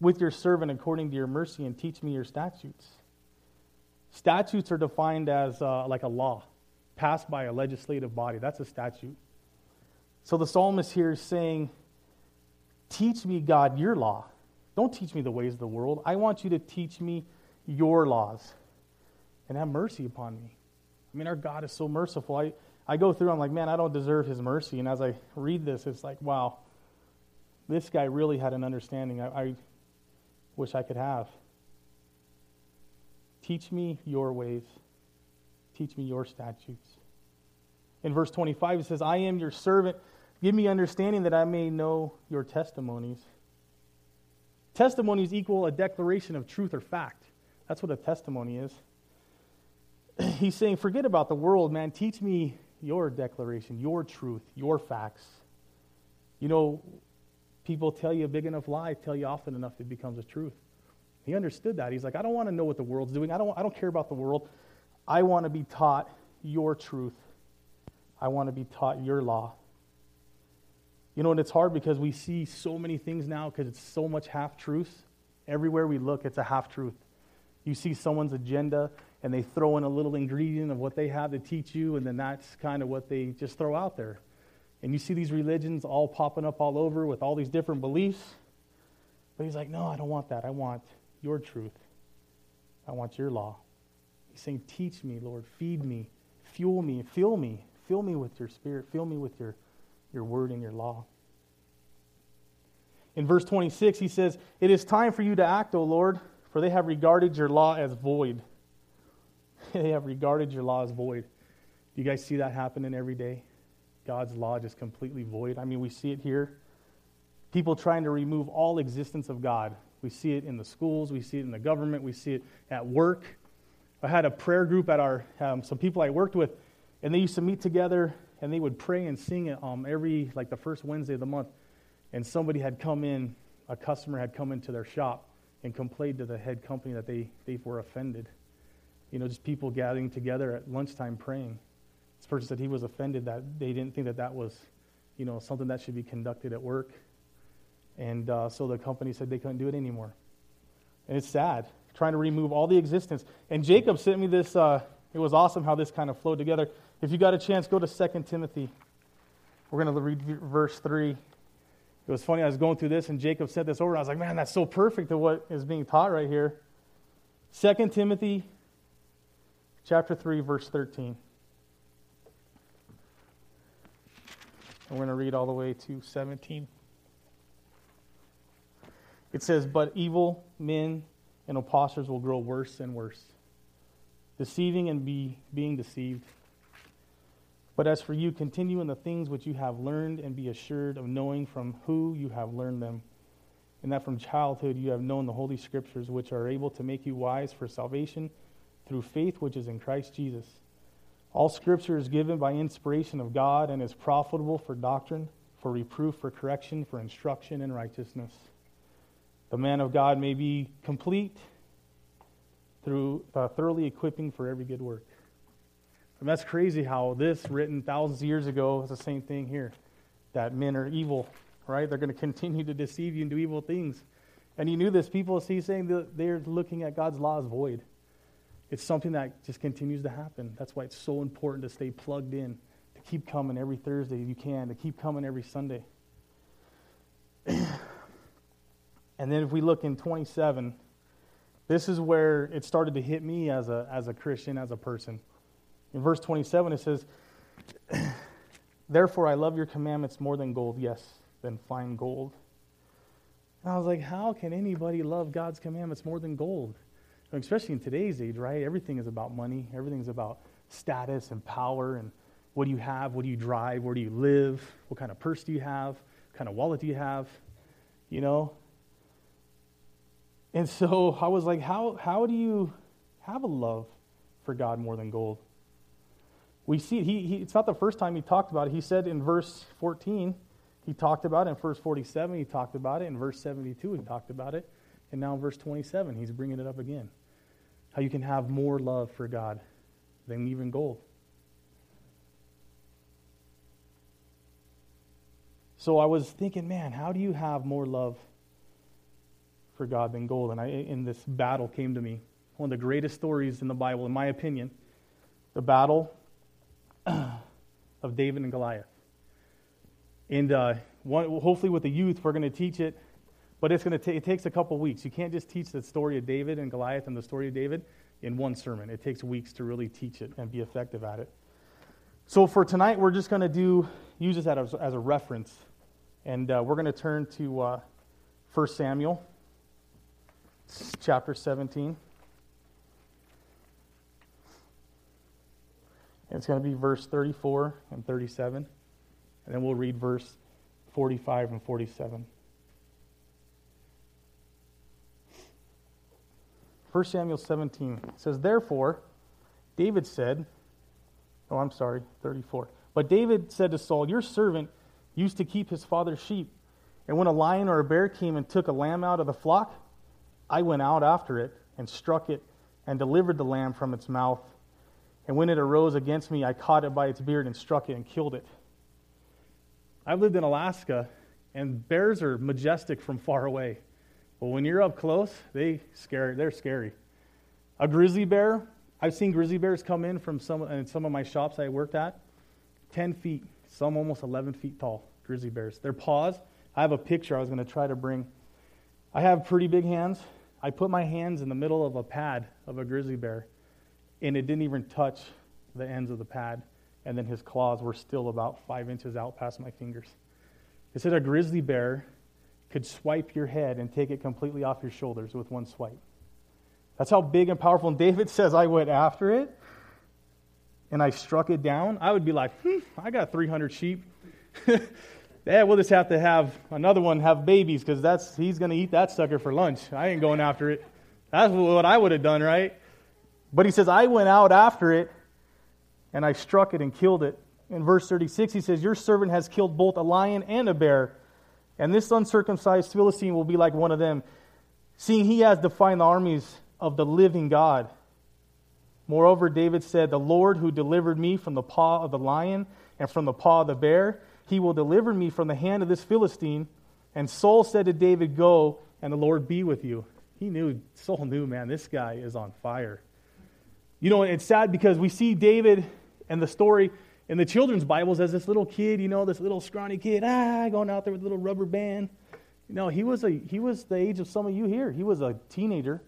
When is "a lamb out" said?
358.68-359.20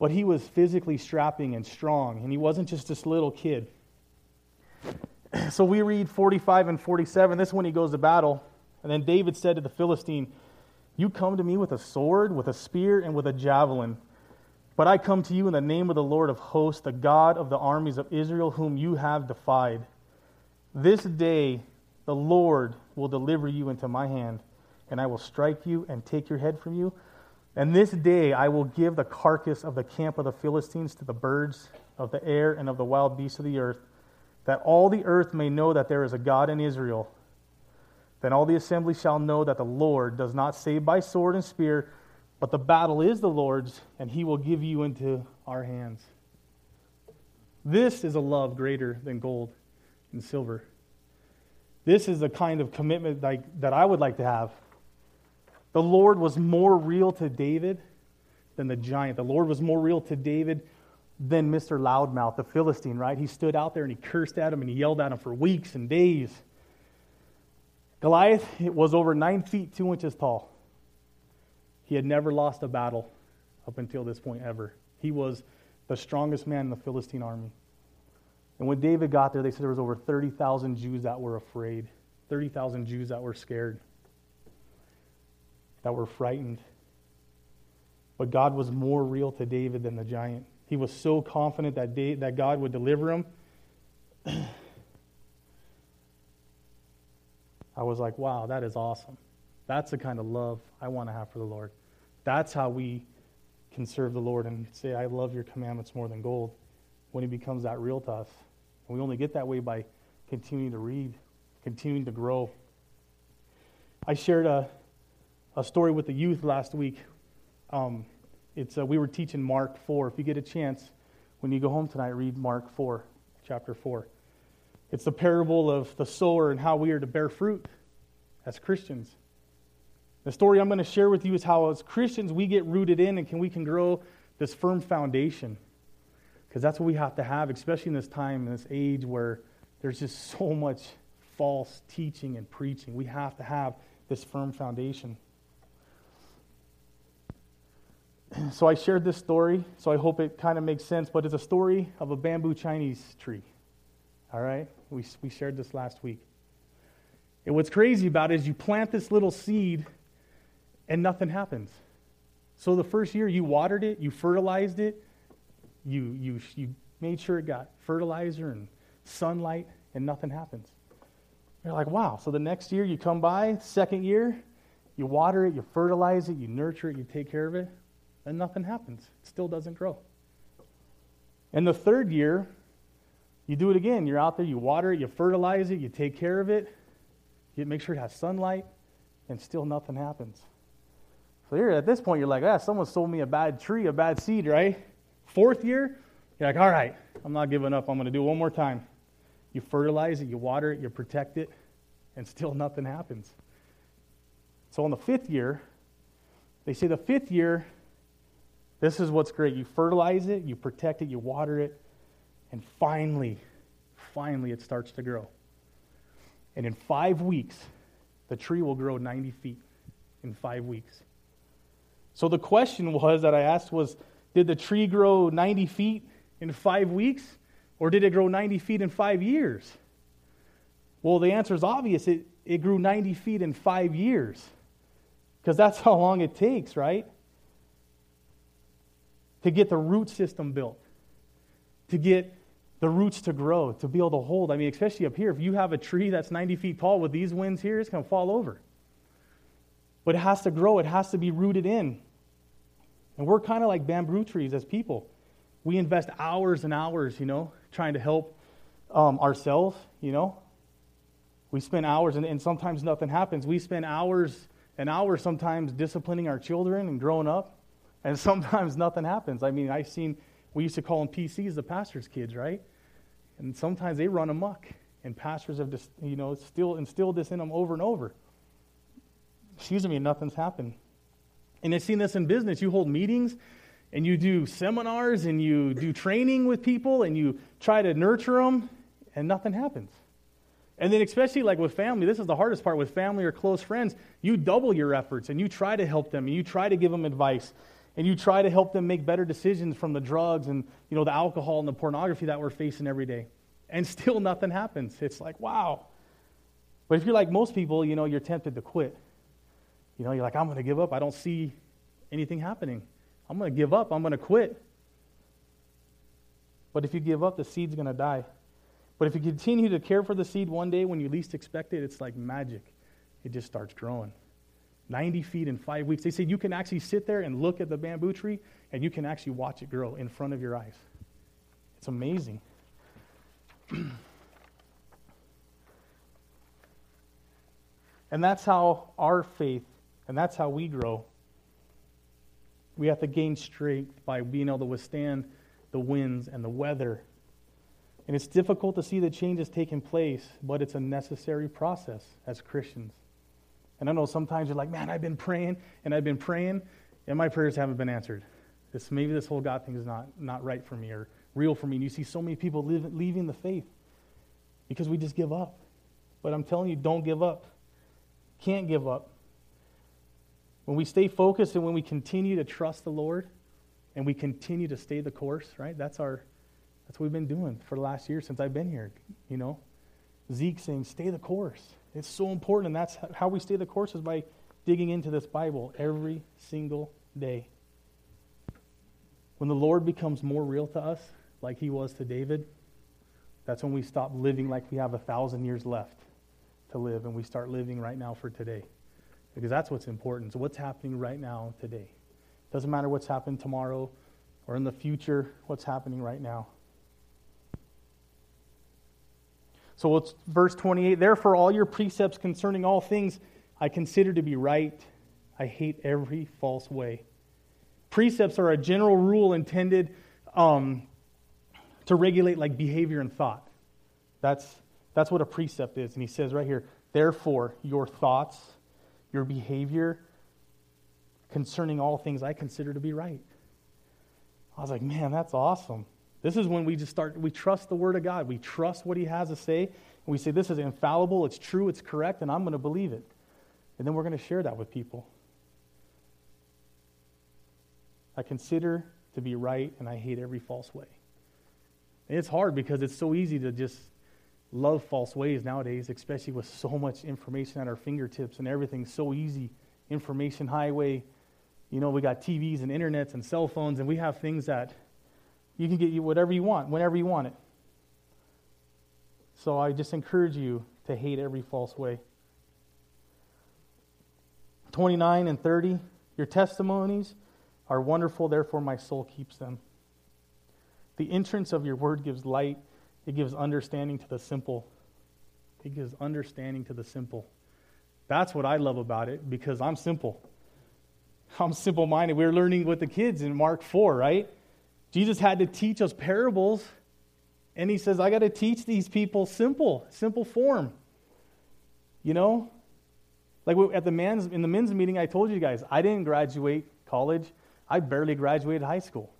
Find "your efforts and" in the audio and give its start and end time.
294.74-295.40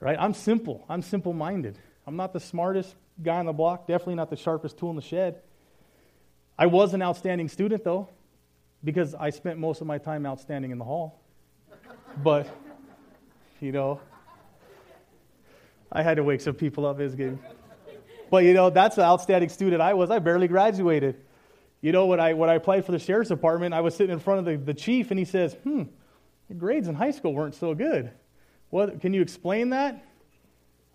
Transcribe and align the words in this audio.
Right? 0.00 0.16
I'm 0.18 0.32
simple. 0.32 0.84
I'm 0.88 1.02
simple 1.02 1.32
minded. 1.32 1.78
I'm 2.10 2.16
not 2.16 2.32
the 2.32 2.40
smartest 2.40 2.96
guy 3.22 3.36
on 3.36 3.46
the 3.46 3.52
block, 3.52 3.86
definitely 3.86 4.16
not 4.16 4.30
the 4.30 4.36
sharpest 4.36 4.76
tool 4.76 4.90
in 4.90 4.96
the 4.96 5.02
shed. 5.02 5.42
I 6.58 6.66
was 6.66 6.92
an 6.92 7.02
outstanding 7.02 7.48
student, 7.48 7.84
though, 7.84 8.08
because 8.82 9.14
I 9.14 9.30
spent 9.30 9.60
most 9.60 9.80
of 9.80 9.86
my 9.86 9.98
time 9.98 10.26
outstanding 10.26 10.72
in 10.72 10.78
the 10.78 10.84
hall. 10.84 11.20
But, 12.20 12.48
you 13.60 13.70
know, 13.70 14.00
I 15.92 16.02
had 16.02 16.16
to 16.16 16.24
wake 16.24 16.40
some 16.40 16.54
people 16.54 16.84
up 16.84 16.98
as 16.98 17.14
good. 17.14 17.38
But, 18.28 18.42
you 18.42 18.54
know, 18.54 18.70
that's 18.70 18.96
the 18.96 19.04
outstanding 19.04 19.48
student 19.48 19.80
I 19.80 19.94
was. 19.94 20.10
I 20.10 20.18
barely 20.18 20.48
graduated. 20.48 21.14
You 21.80 21.92
know, 21.92 22.06
when 22.06 22.18
I, 22.18 22.32
when 22.32 22.50
I 22.50 22.54
applied 22.54 22.86
for 22.86 22.90
the 22.90 22.98
sheriff's 22.98 23.28
department, 23.28 23.72
I 23.72 23.82
was 23.82 23.94
sitting 23.94 24.12
in 24.12 24.18
front 24.18 24.40
of 24.40 24.46
the, 24.46 24.56
the 24.56 24.74
chief, 24.74 25.12
and 25.12 25.18
he 25.18 25.24
says, 25.24 25.54
hmm, 25.62 25.84
your 26.48 26.58
grades 26.58 26.88
in 26.88 26.96
high 26.96 27.12
school 27.12 27.32
weren't 27.32 27.54
so 27.54 27.72
good. 27.72 28.10
What, 28.70 29.00
can 29.00 29.14
you 29.14 29.22
explain 29.22 29.70
that? 29.70 30.06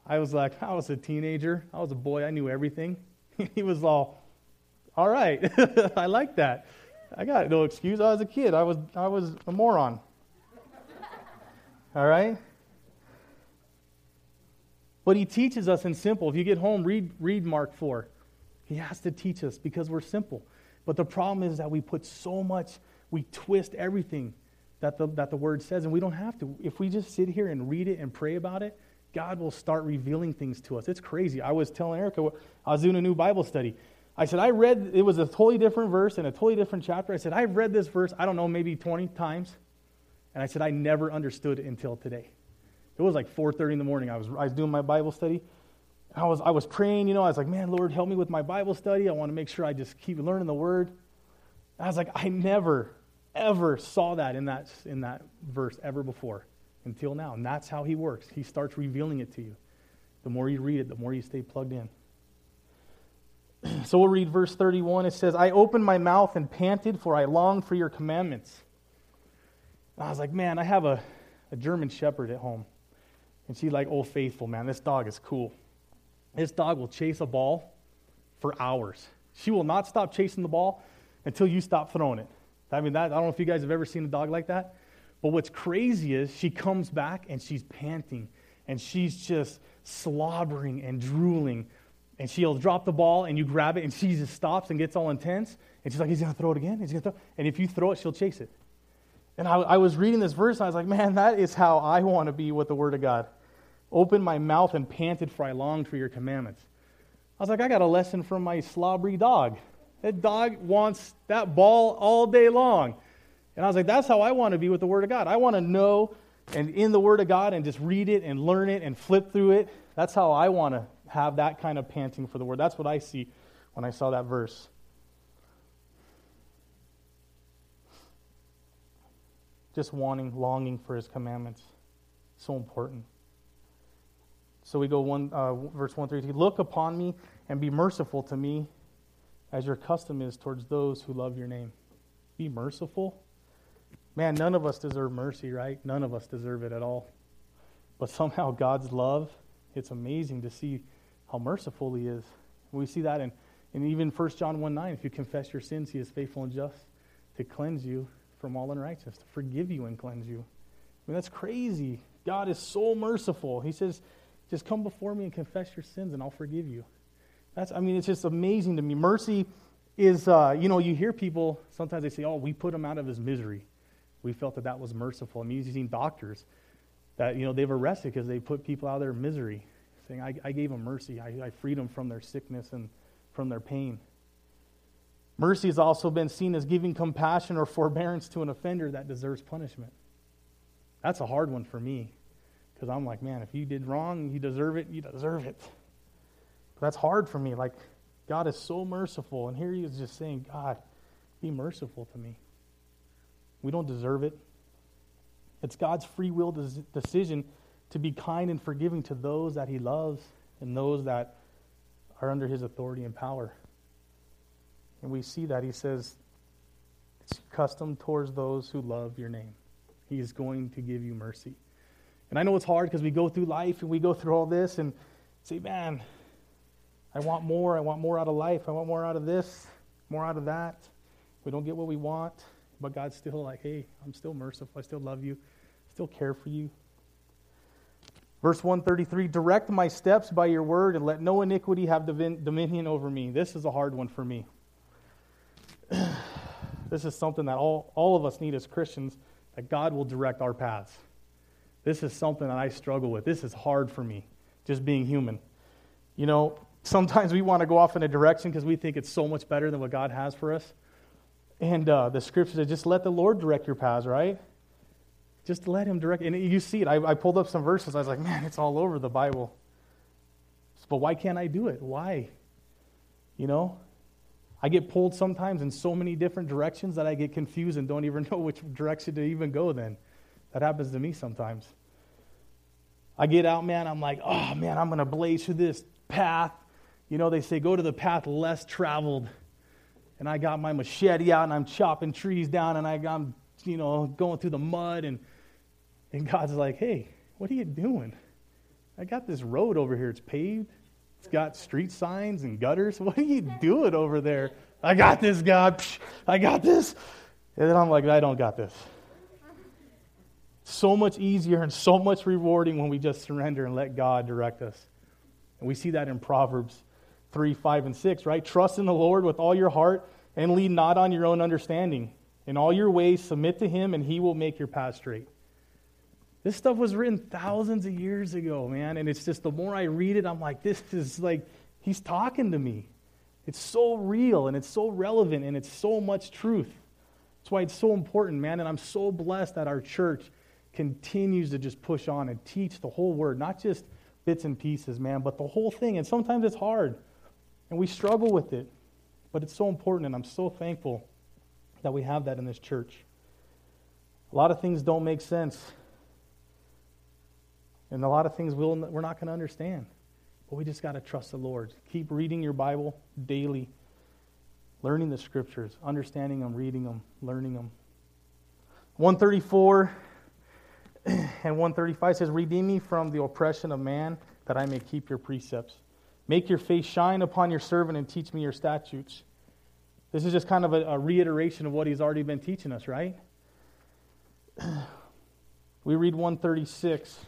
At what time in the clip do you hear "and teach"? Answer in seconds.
342.30-342.82, 377.97-378.34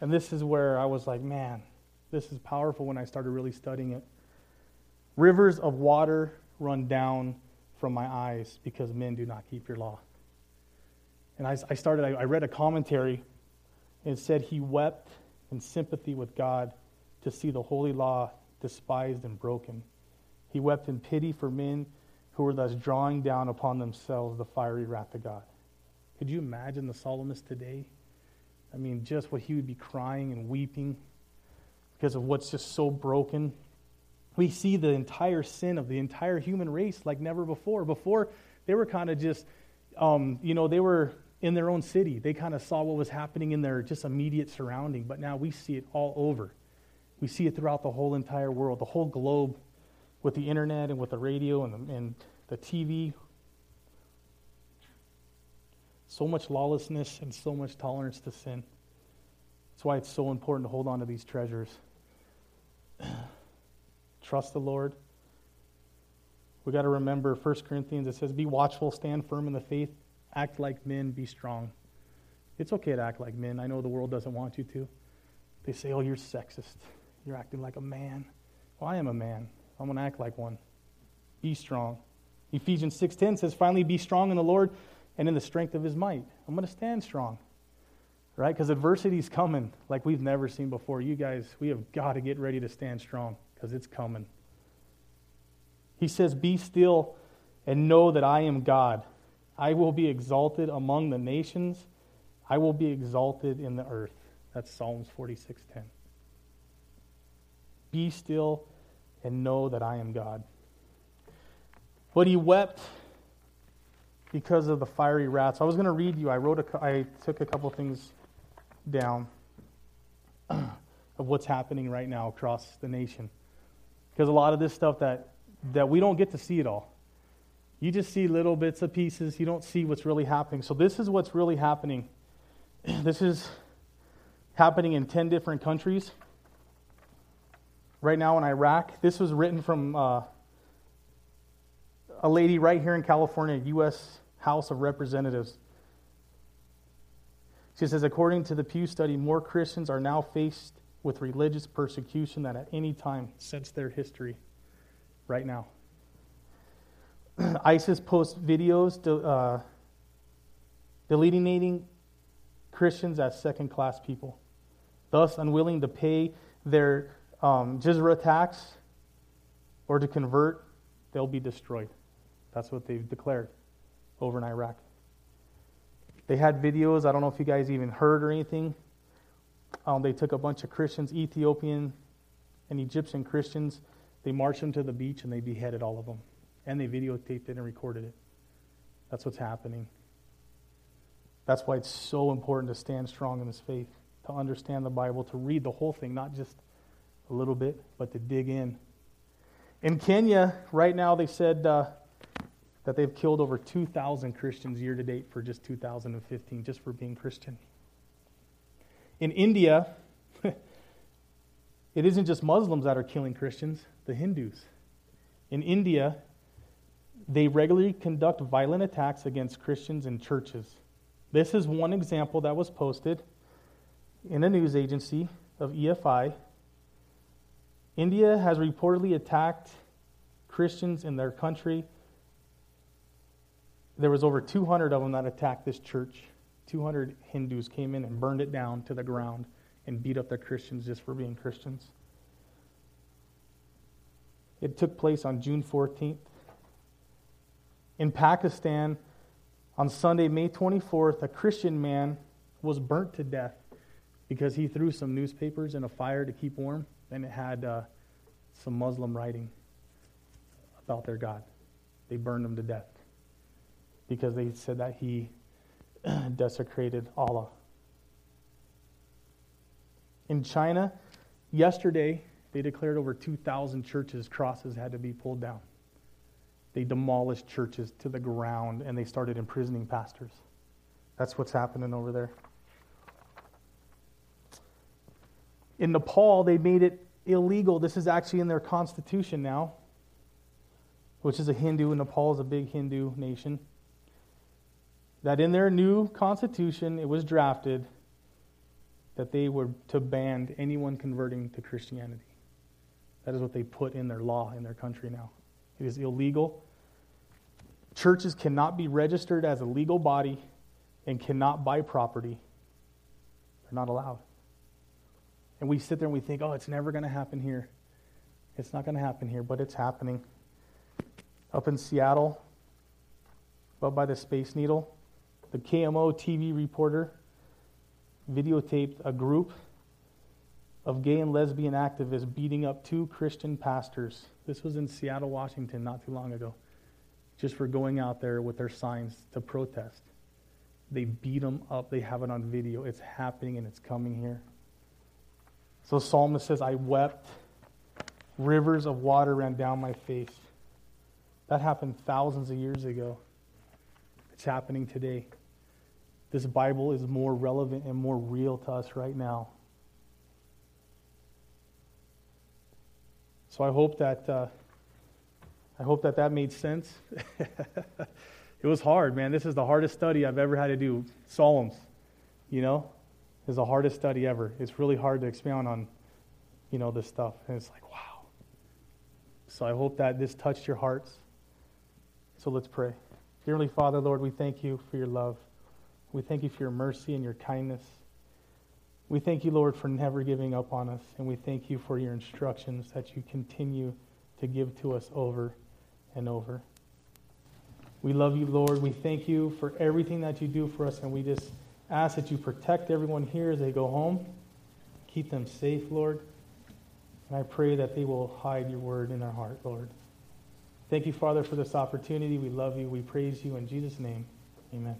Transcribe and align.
and 0.00 0.12
this 0.12 0.32
is 0.32 0.44
where 0.44 0.78
I 0.78 0.84
was 0.84 1.06
like, 1.06 1.20
man, 1.20 1.62
this 2.10 2.30
is 2.30 2.38
powerful 2.38 2.86
when 2.86 2.98
I 2.98 3.04
started 3.04 3.30
really 3.30 3.52
studying 3.52 3.92
it. 3.92 4.04
Rivers 5.16 5.58
of 5.58 5.74
water 5.74 6.32
run 6.60 6.86
down 6.86 7.34
from 7.80 7.92
my 7.92 8.06
eyes 8.06 8.58
because 8.62 8.92
men 8.92 9.14
do 9.14 9.26
not 9.26 9.44
keep 9.50 9.66
your 9.66 9.78
law. 9.78 9.98
And 11.38 11.46
I, 11.46 11.56
I 11.68 11.74
started, 11.74 12.04
I, 12.04 12.20
I 12.20 12.24
read 12.24 12.42
a 12.42 12.48
commentary, 12.48 13.22
and 14.04 14.18
said 14.18 14.42
he 14.42 14.60
wept 14.60 15.08
in 15.50 15.60
sympathy 15.60 16.14
with 16.14 16.36
God 16.36 16.72
to 17.26 17.32
see 17.32 17.50
the 17.50 17.62
holy 17.62 17.92
law 17.92 18.30
despised 18.60 19.24
and 19.24 19.36
broken. 19.36 19.82
He 20.48 20.60
wept 20.60 20.88
in 20.88 21.00
pity 21.00 21.32
for 21.32 21.50
men 21.50 21.86
who 22.34 22.44
were 22.44 22.52
thus 22.52 22.76
drawing 22.76 23.22
down 23.22 23.48
upon 23.48 23.80
themselves 23.80 24.38
the 24.38 24.44
fiery 24.44 24.84
wrath 24.84 25.12
of 25.12 25.24
God. 25.24 25.42
Could 26.18 26.30
you 26.30 26.38
imagine 26.38 26.86
the 26.86 26.94
psalmist 26.94 27.44
today? 27.44 27.84
I 28.72 28.76
mean, 28.76 29.02
just 29.02 29.32
what 29.32 29.40
he 29.40 29.54
would 29.54 29.66
be 29.66 29.74
crying 29.74 30.30
and 30.30 30.48
weeping 30.48 30.96
because 31.98 32.14
of 32.14 32.22
what's 32.22 32.48
just 32.48 32.76
so 32.76 32.92
broken. 32.92 33.52
We 34.36 34.48
see 34.48 34.76
the 34.76 34.90
entire 34.90 35.42
sin 35.42 35.78
of 35.78 35.88
the 35.88 35.98
entire 35.98 36.38
human 36.38 36.70
race 36.70 37.00
like 37.04 37.18
never 37.18 37.44
before. 37.44 37.84
Before, 37.84 38.28
they 38.66 38.76
were 38.76 38.86
kind 38.86 39.10
of 39.10 39.18
just, 39.18 39.44
um, 39.98 40.38
you 40.44 40.54
know, 40.54 40.68
they 40.68 40.80
were 40.80 41.12
in 41.40 41.54
their 41.54 41.70
own 41.70 41.82
city. 41.82 42.20
They 42.20 42.34
kind 42.34 42.54
of 42.54 42.62
saw 42.62 42.82
what 42.82 42.96
was 42.96 43.08
happening 43.08 43.50
in 43.50 43.62
their 43.62 43.82
just 43.82 44.04
immediate 44.04 44.48
surrounding, 44.48 45.04
but 45.04 45.18
now 45.18 45.36
we 45.36 45.50
see 45.50 45.74
it 45.74 45.86
all 45.92 46.14
over. 46.16 46.52
We 47.20 47.28
see 47.28 47.46
it 47.46 47.56
throughout 47.56 47.82
the 47.82 47.90
whole 47.90 48.14
entire 48.14 48.50
world, 48.50 48.78
the 48.78 48.84
whole 48.84 49.06
globe, 49.06 49.56
with 50.22 50.34
the 50.34 50.48
internet 50.48 50.90
and 50.90 50.98
with 50.98 51.10
the 51.10 51.18
radio 51.18 51.64
and 51.64 51.72
the, 51.72 51.94
and 51.94 52.14
the 52.48 52.56
TV. 52.56 53.12
So 56.08 56.26
much 56.26 56.50
lawlessness 56.50 57.20
and 57.20 57.34
so 57.34 57.54
much 57.54 57.78
tolerance 57.78 58.20
to 58.20 58.32
sin. 58.32 58.62
That's 59.74 59.84
why 59.84 59.96
it's 59.96 60.08
so 60.08 60.30
important 60.30 60.64
to 60.64 60.68
hold 60.68 60.88
on 60.88 61.00
to 61.00 61.06
these 61.06 61.24
treasures. 61.24 61.68
Trust 64.22 64.52
the 64.52 64.60
Lord. 64.60 64.94
We 66.64 66.72
got 66.72 66.82
to 66.82 66.88
remember 66.88 67.34
1 67.34 67.54
Corinthians, 67.68 68.08
it 68.08 68.14
says, 68.16 68.32
Be 68.32 68.46
watchful, 68.46 68.90
stand 68.90 69.28
firm 69.28 69.46
in 69.46 69.52
the 69.52 69.60
faith 69.60 69.90
Act 70.36 70.60
like 70.60 70.86
men, 70.86 71.12
be 71.12 71.24
strong. 71.24 71.70
It's 72.58 72.72
okay 72.74 72.94
to 72.94 73.02
act 73.02 73.20
like 73.20 73.34
men. 73.34 73.58
I 73.58 73.66
know 73.66 73.80
the 73.80 73.88
world 73.88 74.10
doesn't 74.10 74.32
want 74.32 74.58
you 74.58 74.64
to. 74.64 74.86
They 75.64 75.72
say, 75.72 75.92
oh, 75.92 76.00
you're 76.00 76.14
sexist. 76.14 76.76
You're 77.26 77.36
acting 77.36 77.60
like 77.60 77.76
a 77.76 77.80
man. 77.80 78.24
Well, 78.78 78.90
I 78.90 78.96
am 78.96 79.08
a 79.08 79.14
man. 79.14 79.48
I'm 79.78 79.86
going 79.86 79.96
to 79.96 80.02
act 80.02 80.20
like 80.20 80.38
one. 80.38 80.58
Be 81.42 81.54
strong. 81.54 81.98
Ephesians 82.52 82.98
6.10 82.98 83.38
says, 83.38 83.52
finally 83.52 83.82
be 83.82 83.98
strong 83.98 84.30
in 84.30 84.36
the 84.36 84.42
Lord 84.42 84.70
and 85.18 85.28
in 85.28 85.34
the 85.34 85.40
strength 85.40 85.74
of 85.74 85.82
his 85.82 85.96
might. 85.96 86.22
I'm 86.46 86.54
going 86.54 86.66
to 86.66 86.72
stand 86.72 87.02
strong. 87.02 87.38
Right? 88.36 88.54
Because 88.54 88.70
adversity's 88.70 89.28
coming 89.28 89.72
like 89.88 90.04
we've 90.04 90.20
never 90.20 90.46
seen 90.46 90.70
before. 90.70 91.00
You 91.00 91.16
guys, 91.16 91.46
we 91.58 91.68
have 91.68 91.90
got 91.92 92.12
to 92.12 92.20
get 92.20 92.38
ready 92.38 92.60
to 92.60 92.68
stand 92.68 93.00
strong 93.00 93.36
because 93.54 93.72
it's 93.72 93.86
coming. 93.86 94.26
He 95.98 96.06
says, 96.06 96.34
Be 96.34 96.58
still 96.58 97.16
and 97.66 97.88
know 97.88 98.10
that 98.12 98.22
I 98.22 98.40
am 98.40 98.62
God. 98.62 99.04
I 99.58 99.72
will 99.72 99.92
be 99.92 100.06
exalted 100.06 100.68
among 100.68 101.08
the 101.08 101.18
nations. 101.18 101.86
I 102.48 102.58
will 102.58 102.74
be 102.74 102.86
exalted 102.88 103.58
in 103.58 103.76
the 103.76 103.86
earth. 103.86 104.12
That's 104.54 104.70
Psalms 104.70 105.08
46:10. 105.18 105.82
Be 107.96 108.10
still 108.10 108.62
and 109.24 109.42
know 109.42 109.70
that 109.70 109.82
I 109.82 109.96
am 109.96 110.12
God. 110.12 110.42
But 112.12 112.26
he 112.26 112.36
wept 112.36 112.78
because 114.32 114.68
of 114.68 114.80
the 114.80 114.84
fiery 114.86 115.28
wrath. 115.28 115.56
So 115.56 115.64
I 115.64 115.66
was 115.66 115.76
going 115.76 115.86
to 115.86 115.92
read 115.92 116.18
you. 116.18 116.28
I 116.28 116.36
wrote 116.36 116.58
a, 116.58 116.84
I 116.84 117.06
took 117.24 117.40
a 117.40 117.46
couple 117.46 117.70
things 117.70 118.12
down 118.90 119.26
of 120.50 120.68
what's 121.16 121.46
happening 121.46 121.88
right 121.88 122.06
now 122.06 122.28
across 122.28 122.66
the 122.82 122.88
nation. 122.88 123.30
Because 124.12 124.28
a 124.28 124.32
lot 124.32 124.52
of 124.52 124.58
this 124.58 124.74
stuff 124.74 124.98
that 124.98 125.30
that 125.72 125.88
we 125.88 125.98
don't 125.98 126.16
get 126.16 126.32
to 126.32 126.38
see 126.38 126.60
it 126.60 126.66
all. 126.66 126.92
You 127.80 127.90
just 127.90 128.12
see 128.12 128.28
little 128.28 128.56
bits 128.56 128.82
of 128.82 128.92
pieces. 128.92 129.40
You 129.40 129.46
don't 129.46 129.64
see 129.64 129.86
what's 129.86 130.04
really 130.04 130.24
happening. 130.24 130.60
So, 130.60 130.74
this 130.74 130.98
is 130.98 131.08
what's 131.08 131.34
really 131.34 131.56
happening. 131.56 132.08
This 133.02 133.22
is 133.22 133.48
happening 134.52 134.92
in 134.92 135.06
10 135.06 135.30
different 135.30 135.62
countries. 135.62 136.10
Right 138.00 138.18
now 138.18 138.36
in 138.38 138.44
Iraq, 138.44 139.00
this 139.00 139.18
was 139.18 139.32
written 139.32 139.62
from 139.62 139.96
uh, 139.96 140.22
a 142.22 142.28
lady 142.28 142.58
right 142.58 142.80
here 142.80 142.94
in 142.94 143.02
California, 143.02 143.60
U.S. 143.66 144.18
House 144.38 144.70
of 144.70 144.80
Representatives. 144.80 145.56
She 147.78 147.86
says, 147.86 148.02
according 148.02 148.44
to 148.44 148.54
the 148.54 148.64
Pew 148.64 148.86
study, 148.86 149.16
more 149.16 149.40
Christians 149.40 149.90
are 149.90 150.00
now 150.00 150.22
faced 150.22 150.74
with 151.02 151.20
religious 151.20 151.66
persecution 151.66 152.42
than 152.42 152.56
at 152.56 152.68
any 152.72 152.92
time 152.92 153.28
since 153.38 153.70
their 153.70 153.88
history 153.88 154.36
right 155.28 155.46
now. 155.46 155.66
ISIS 157.64 158.00
posts 158.00 158.34
videos 158.38 159.00
de- 159.00 159.16
uh, 159.16 159.60
delineating 161.08 161.86
Christians 162.72 163.20
as 163.20 163.40
second 163.40 163.68
class 163.68 164.00
people, 164.00 164.38
thus 165.10 165.38
unwilling 165.38 165.80
to 165.80 165.88
pay 165.88 166.32
their 166.64 167.10
um, 167.46 167.78
jizya 167.78 168.20
tax 168.20 168.72
or 169.86 170.00
to 170.00 170.08
convert, 170.08 170.64
they'll 171.12 171.28
be 171.28 171.38
destroyed. 171.38 171.88
That's 172.52 172.72
what 172.72 172.86
they've 172.86 173.08
declared 173.08 173.48
over 174.20 174.38
in 174.38 174.44
Iraq. 174.44 174.76
They 176.26 176.36
had 176.36 176.60
videos, 176.60 177.04
I 177.04 177.12
don't 177.12 177.20
know 177.20 177.28
if 177.28 177.38
you 177.38 177.44
guys 177.44 177.70
even 177.70 177.88
heard 177.88 178.24
or 178.24 178.32
anything. 178.32 178.74
Um, 179.86 180.02
they 180.02 180.12
took 180.12 180.32
a 180.32 180.38
bunch 180.38 180.64
of 180.64 180.70
Christians, 180.70 181.12
Ethiopian 181.12 181.92
and 182.68 182.80
Egyptian 182.80 183.22
Christians, 183.22 183.80
they 184.24 184.32
marched 184.32 184.60
them 184.60 184.72
to 184.72 184.82
the 184.82 184.92
beach 184.92 185.22
and 185.22 185.32
they 185.32 185.38
beheaded 185.38 185.84
all 185.84 186.00
of 186.00 186.06
them 186.06 186.18
and 186.66 186.80
they 186.80 186.88
videotaped 186.88 187.48
it 187.48 187.50
and 187.50 187.64
recorded 187.64 188.04
it. 188.04 188.14
That's 189.08 189.24
what's 189.24 189.38
happening. 189.38 189.86
That's 191.44 191.62
why 191.64 191.76
it's 191.76 191.88
so 191.88 192.32
important 192.32 192.72
to 192.72 192.74
stand 192.74 193.08
strong 193.08 193.40
in 193.40 193.46
this 193.46 193.62
faith, 193.64 193.86
to 194.24 194.32
understand 194.32 194.84
the 194.84 194.90
Bible, 194.90 195.22
to 195.24 195.36
read 195.36 195.62
the 195.62 195.70
whole 195.70 195.92
thing, 195.92 196.12
not 196.12 196.34
just 196.34 196.56
a 197.30 197.32
little 197.32 197.54
bit, 197.54 197.80
but 197.98 198.12
to 198.12 198.18
dig 198.18 198.48
in. 198.48 198.78
In 199.82 199.98
Kenya, 199.98 200.54
right 200.72 200.94
now, 200.94 201.14
they 201.14 201.26
said 201.26 201.66
uh, 201.66 201.86
that 202.84 202.96
they've 202.96 203.14
killed 203.14 203.40
over 203.40 203.58
2,000 203.58 204.32
Christians 204.32 204.80
year 204.80 204.94
to 204.94 205.02
date 205.02 205.26
for 205.30 205.42
just 205.42 205.64
2015, 205.64 206.64
just 206.64 206.80
for 206.80 206.92
being 206.92 207.14
Christian. 207.14 207.58
In 209.20 209.32
India, 209.32 209.88
it 210.42 210.54
isn't 211.94 212.26
just 212.26 212.42
Muslims 212.42 212.84
that 212.84 212.96
are 212.96 213.02
killing 213.02 213.34
Christians, 213.34 213.84
the 214.06 214.14
Hindus. 214.14 214.64
In 215.50 215.62
India, 215.62 216.16
they 217.28 217.48
regularly 217.48 217.92
conduct 217.92 218.40
violent 218.40 218.82
attacks 218.82 219.26
against 219.26 219.60
Christians 219.60 220.06
and 220.06 220.20
churches. 220.20 220.76
This 221.32 221.54
is 221.54 221.66
one 221.66 221.92
example 221.92 222.40
that 222.42 222.54
was 222.54 222.70
posted 222.70 223.22
in 224.28 224.44
a 224.44 224.50
news 224.50 224.76
agency 224.76 225.28
of 225.58 225.72
EFI. 225.72 226.34
India 227.96 228.36
has 228.36 228.58
reportedly 228.58 229.14
attacked 229.14 229.70
Christians 230.48 231.04
in 231.04 231.16
their 231.16 231.30
country. 231.30 231.84
There 233.98 234.10
was 234.10 234.22
over 234.22 234.40
200 234.40 234.92
of 234.92 235.02
them 235.02 235.12
that 235.12 235.24
attacked 235.24 235.64
this 235.64 235.78
church. 235.78 236.24
200 236.66 237.16
Hindus 237.22 237.68
came 237.68 237.94
in 237.94 238.04
and 238.04 238.20
burned 238.20 238.40
it 238.40 238.52
down 238.52 238.82
to 238.82 238.94
the 238.94 239.02
ground 239.02 239.46
and 239.86 240.02
beat 240.02 240.18
up 240.18 240.28
the 240.28 240.36
Christians 240.36 240.84
just 240.84 241.02
for 241.02 241.14
being 241.14 241.34
Christians. 241.34 241.90
It 244.60 244.76
took 244.76 244.98
place 244.98 245.24
on 245.24 245.40
June 245.40 245.62
14th. 245.62 246.16
In 247.98 248.10
Pakistan, 248.10 248.98
on 249.78 249.88
Sunday, 249.88 250.28
May 250.28 250.48
24th, 250.48 251.22
a 251.22 251.28
Christian 251.28 251.80
man 251.80 252.16
was 252.62 252.78
burnt 252.78 253.14
to 253.14 253.24
death 253.24 253.54
because 254.28 254.56
he 254.56 254.66
threw 254.66 254.90
some 254.90 255.14
newspapers 255.14 255.74
in 255.74 255.84
a 255.84 255.88
fire 255.88 256.24
to 256.24 256.32
keep 256.32 256.56
warm, 256.56 256.86
and 257.10 257.24
it 257.24 257.30
had 257.30 257.64
uh, 257.64 257.82
some 258.52 258.78
Muslim 258.78 259.16
writing 259.16 259.48
about 260.84 261.04
their 261.04 261.16
God. 261.16 261.42
They 262.08 262.16
burned 262.16 262.44
him 262.44 262.56
to 262.56 262.62
death 262.62 262.86
because 264.08 264.34
they 264.34 264.50
said 264.52 264.78
that 264.78 264.96
he 264.98 265.30
desecrated 266.36 267.08
Allah. 267.16 267.48
In 270.28 270.42
China, 270.42 270.92
yesterday, 271.52 272.22
they 272.52 272.62
declared 272.62 272.96
over 272.96 273.14
2,000 273.14 273.82
churches' 273.84 274.28
crosses 274.28 274.74
had 274.74 274.92
to 274.92 274.98
be 274.98 275.12
pulled 275.12 275.40
down. 275.40 275.60
They 276.72 276.84
demolished 276.84 277.46
churches 277.46 277.92
to 278.00 278.08
the 278.08 278.18
ground 278.18 278.82
and 278.82 278.96
they 278.96 279.04
started 279.04 279.38
imprisoning 279.38 279.86
pastors. 279.86 280.30
That's 281.16 281.38
what's 281.38 281.52
happening 281.52 281.94
over 281.94 282.12
there. 282.12 282.30
In 285.78 285.92
Nepal, 285.92 286.44
they 286.44 286.58
made 286.58 286.82
it 286.82 287.04
illegal. 287.26 287.78
This 287.78 287.96
is 287.96 288.06
actually 288.06 288.40
in 288.40 288.48
their 288.48 288.60
constitution 288.60 289.42
now, 289.42 289.74
which 291.22 291.38
is 291.38 291.48
a 291.48 291.52
Hindu, 291.52 291.90
and 291.90 291.98
Nepal 291.98 292.32
is 292.32 292.40
a 292.40 292.44
big 292.44 292.70
Hindu 292.70 293.12
nation. 293.16 293.58
That 295.22 295.40
in 295.40 295.52
their 295.52 295.70
new 295.70 296.08
constitution, 296.08 296.98
it 296.98 297.08
was 297.08 297.24
drafted 297.24 297.86
that 299.16 299.32
they 299.32 299.48
were 299.48 299.70
to 299.88 299.98
ban 299.98 300.54
anyone 300.58 300.96
converting 300.96 301.50
to 301.50 301.62
Christianity. 301.62 302.22
That 303.24 303.34
is 303.34 303.40
what 303.40 303.52
they 303.52 303.64
put 303.64 303.94
in 303.94 304.08
their 304.08 304.20
law 304.20 304.52
in 304.56 304.62
their 304.62 304.74
country 304.74 305.10
now. 305.10 305.30
It 305.80 305.86
is 305.86 305.98
illegal. 305.98 306.62
Churches 307.94 308.34
cannot 308.34 308.76
be 308.76 308.88
registered 308.88 309.44
as 309.44 309.62
a 309.62 309.64
legal 309.64 309.98
body 309.98 310.38
and 311.06 311.18
cannot 311.18 311.64
buy 311.64 311.80
property. 311.80 312.38
They're 313.64 313.74
not 313.74 313.88
allowed. 313.88 314.18
And 315.60 315.68
we 315.68 315.78
sit 315.78 315.98
there 315.98 316.06
and 316.06 316.12
we 316.12 316.20
think, 316.20 316.42
oh, 316.42 316.52
it's 316.52 316.68
never 316.68 316.92
going 316.92 317.04
to 317.04 317.08
happen 317.08 317.40
here. 317.40 317.68
It's 318.58 318.72
not 318.72 318.84
going 318.84 318.94
to 318.94 319.00
happen 319.00 319.28
here, 319.28 319.42
but 319.42 319.60
it's 319.60 319.74
happening. 319.74 320.22
Up 321.52 321.68
in 321.68 321.76
Seattle, 321.76 322.40
up 323.82 323.94
by 323.94 324.06
the 324.06 324.16
Space 324.16 324.54
Needle, 324.54 324.94
the 325.52 325.58
KMO 325.58 326.18
TV 326.18 326.54
reporter 326.54 327.12
videotaped 328.30 328.96
a 329.04 329.12
group 329.12 329.52
of 330.84 331.02
gay 331.02 331.20
and 331.20 331.32
lesbian 331.32 331.74
activists 331.74 332.32
beating 332.34 332.64
up 332.64 332.84
two 332.84 333.06
Christian 333.08 333.56
pastors. 333.56 334.26
This 334.46 334.62
was 334.62 334.76
in 334.76 334.86
Seattle, 334.86 335.30
Washington, 335.30 335.82
not 335.82 336.04
too 336.04 336.12
long 336.12 336.32
ago, 336.32 336.54
just 337.38 337.56
for 337.56 337.66
going 337.66 337.98
out 337.98 338.20
there 338.20 338.40
with 338.40 338.56
their 338.56 338.68
signs 338.68 339.16
to 339.32 339.40
protest. 339.40 340.02
They 340.90 341.04
beat 341.04 341.40
them 341.40 341.62
up. 341.70 341.90
They 341.90 342.00
have 342.00 342.22
it 342.22 342.30
on 342.30 342.44
video. 342.44 342.84
It's 342.84 343.00
happening 343.00 343.58
and 343.58 343.66
it's 343.66 343.80
coming 343.80 344.14
here. 344.14 344.40
So 345.86 345.98
psalmist 345.98 346.46
says, 346.46 346.60
I 346.60 346.74
wept. 346.74 347.26
Rivers 348.38 348.86
of 348.86 349.02
water 349.02 349.34
ran 349.34 349.54
down 349.54 349.80
my 349.80 349.92
face. 349.92 350.28
That 351.48 351.60
happened 351.60 351.96
thousands 352.04 352.50
of 352.50 352.56
years 352.56 352.84
ago. 352.84 353.18
It's 354.32 354.44
happening 354.44 354.86
today. 354.86 355.26
This 356.32 356.44
Bible 356.44 356.92
is 356.92 357.02
more 357.02 357.34
relevant 357.34 357.84
and 357.84 357.94
more 357.94 358.18
real 358.18 358.58
to 358.58 358.72
us 358.72 358.96
right 358.96 359.16
now. 359.16 359.48
So 363.48 363.64
I 363.64 363.70
hope 363.70 363.98
that 364.00 364.28
uh, 364.28 364.46
I 365.78 365.82
hope 365.82 366.02
that 366.02 366.16
that 366.16 366.32
made 366.32 366.52
sense. 366.52 366.92
it 367.38 368.66
was 368.66 368.80
hard, 368.80 369.14
man. 369.16 369.30
This 369.30 369.46
is 369.46 369.54
the 369.54 369.64
hardest 369.64 369.94
study 369.94 370.26
I've 370.26 370.36
ever 370.36 370.56
had 370.56 370.66
to 370.66 370.76
do. 370.76 371.04
Psalms, 371.26 371.74
you 372.50 372.60
know, 372.60 372.90
is 373.46 373.56
the 373.56 373.64
hardest 373.64 373.96
study 373.96 374.26
ever. 374.26 374.52
It's 374.58 374.78
really 374.78 374.96
hard 374.96 375.20
to 375.20 375.26
expound 375.26 375.68
on, 375.68 375.86
you 376.70 376.78
know, 376.78 376.90
this 376.90 377.06
stuff. 377.06 377.34
And 377.48 377.56
it's 377.56 377.70
like, 377.70 377.90
wow. 377.90 378.26
So 379.48 379.66
I 379.66 379.72
hope 379.72 379.98
that 379.98 380.18
this 380.18 380.34
touched 380.34 380.66
your 380.66 380.76
hearts. 380.76 381.12
So 382.38 382.50
let's 382.50 382.68
pray. 382.68 382.94
Dearly 383.44 383.68
Father, 383.68 384.00
Lord, 384.00 384.20
we 384.20 384.30
thank 384.30 384.64
you 384.64 384.80
for 384.90 384.96
your 384.96 385.06
love. 385.06 385.36
We 386.12 386.22
thank 386.22 386.42
you 386.42 386.48
for 386.48 386.62
your 386.62 386.70
mercy 386.70 387.14
and 387.14 387.22
your 387.22 387.34
kindness. 387.34 387.82
We 389.08 389.20
thank 389.20 389.44
you, 389.44 389.52
Lord, 389.52 389.76
for 389.76 389.86
never 389.88 390.22
giving 390.24 390.52
up 390.52 390.72
on 390.72 390.88
us. 390.88 391.02
And 391.18 391.26
we 391.26 391.36
thank 391.36 391.70
you 391.70 391.78
for 391.78 391.98
your 391.98 392.12
instructions 392.12 392.90
that 392.92 393.14
you 393.14 393.22
continue 393.30 393.94
to 394.40 394.46
give 394.46 394.78
to 394.80 394.94
us 394.94 395.10
over 395.14 395.54
and 396.16 396.28
over. 396.28 396.60
We 398.02 398.12
love 398.12 398.36
you, 398.36 398.46
Lord. 398.46 398.82
We 398.82 398.90
thank 398.90 399.28
you 399.28 399.50
for 399.60 399.74
everything 399.78 400.20
that 400.22 400.42
you 400.42 400.48
do 400.48 400.68
for 400.76 400.86
us. 400.86 400.98
And 401.00 401.12
we 401.12 401.22
just 401.22 401.50
ask 401.90 402.16
that 402.16 402.30
you 402.30 402.38
protect 402.38 402.90
everyone 402.90 403.26
here 403.26 403.50
as 403.50 403.60
they 403.60 403.72
go 403.72 403.88
home. 403.88 404.26
Keep 405.06 405.30
them 405.30 405.46
safe, 405.46 405.82
Lord. 405.90 406.20
And 407.28 407.38
I 407.38 407.42
pray 407.42 407.76
that 407.76 407.94
they 407.94 408.04
will 408.04 408.28
hide 408.42 408.70
your 408.70 408.78
word 408.78 409.10
in 409.10 409.20
their 409.20 409.30
heart, 409.30 409.58
Lord. 409.64 409.88
Thank 410.90 411.06
you, 411.06 411.12
Father, 411.12 411.42
for 411.42 411.56
this 411.56 411.74
opportunity. 411.74 412.38
We 412.38 412.48
love 412.48 412.78
you. 412.78 412.88
We 412.88 413.00
praise 413.00 413.44
you. 413.44 413.56
In 413.56 413.66
Jesus' 413.66 413.98
name, 413.98 414.24
amen. 414.72 414.96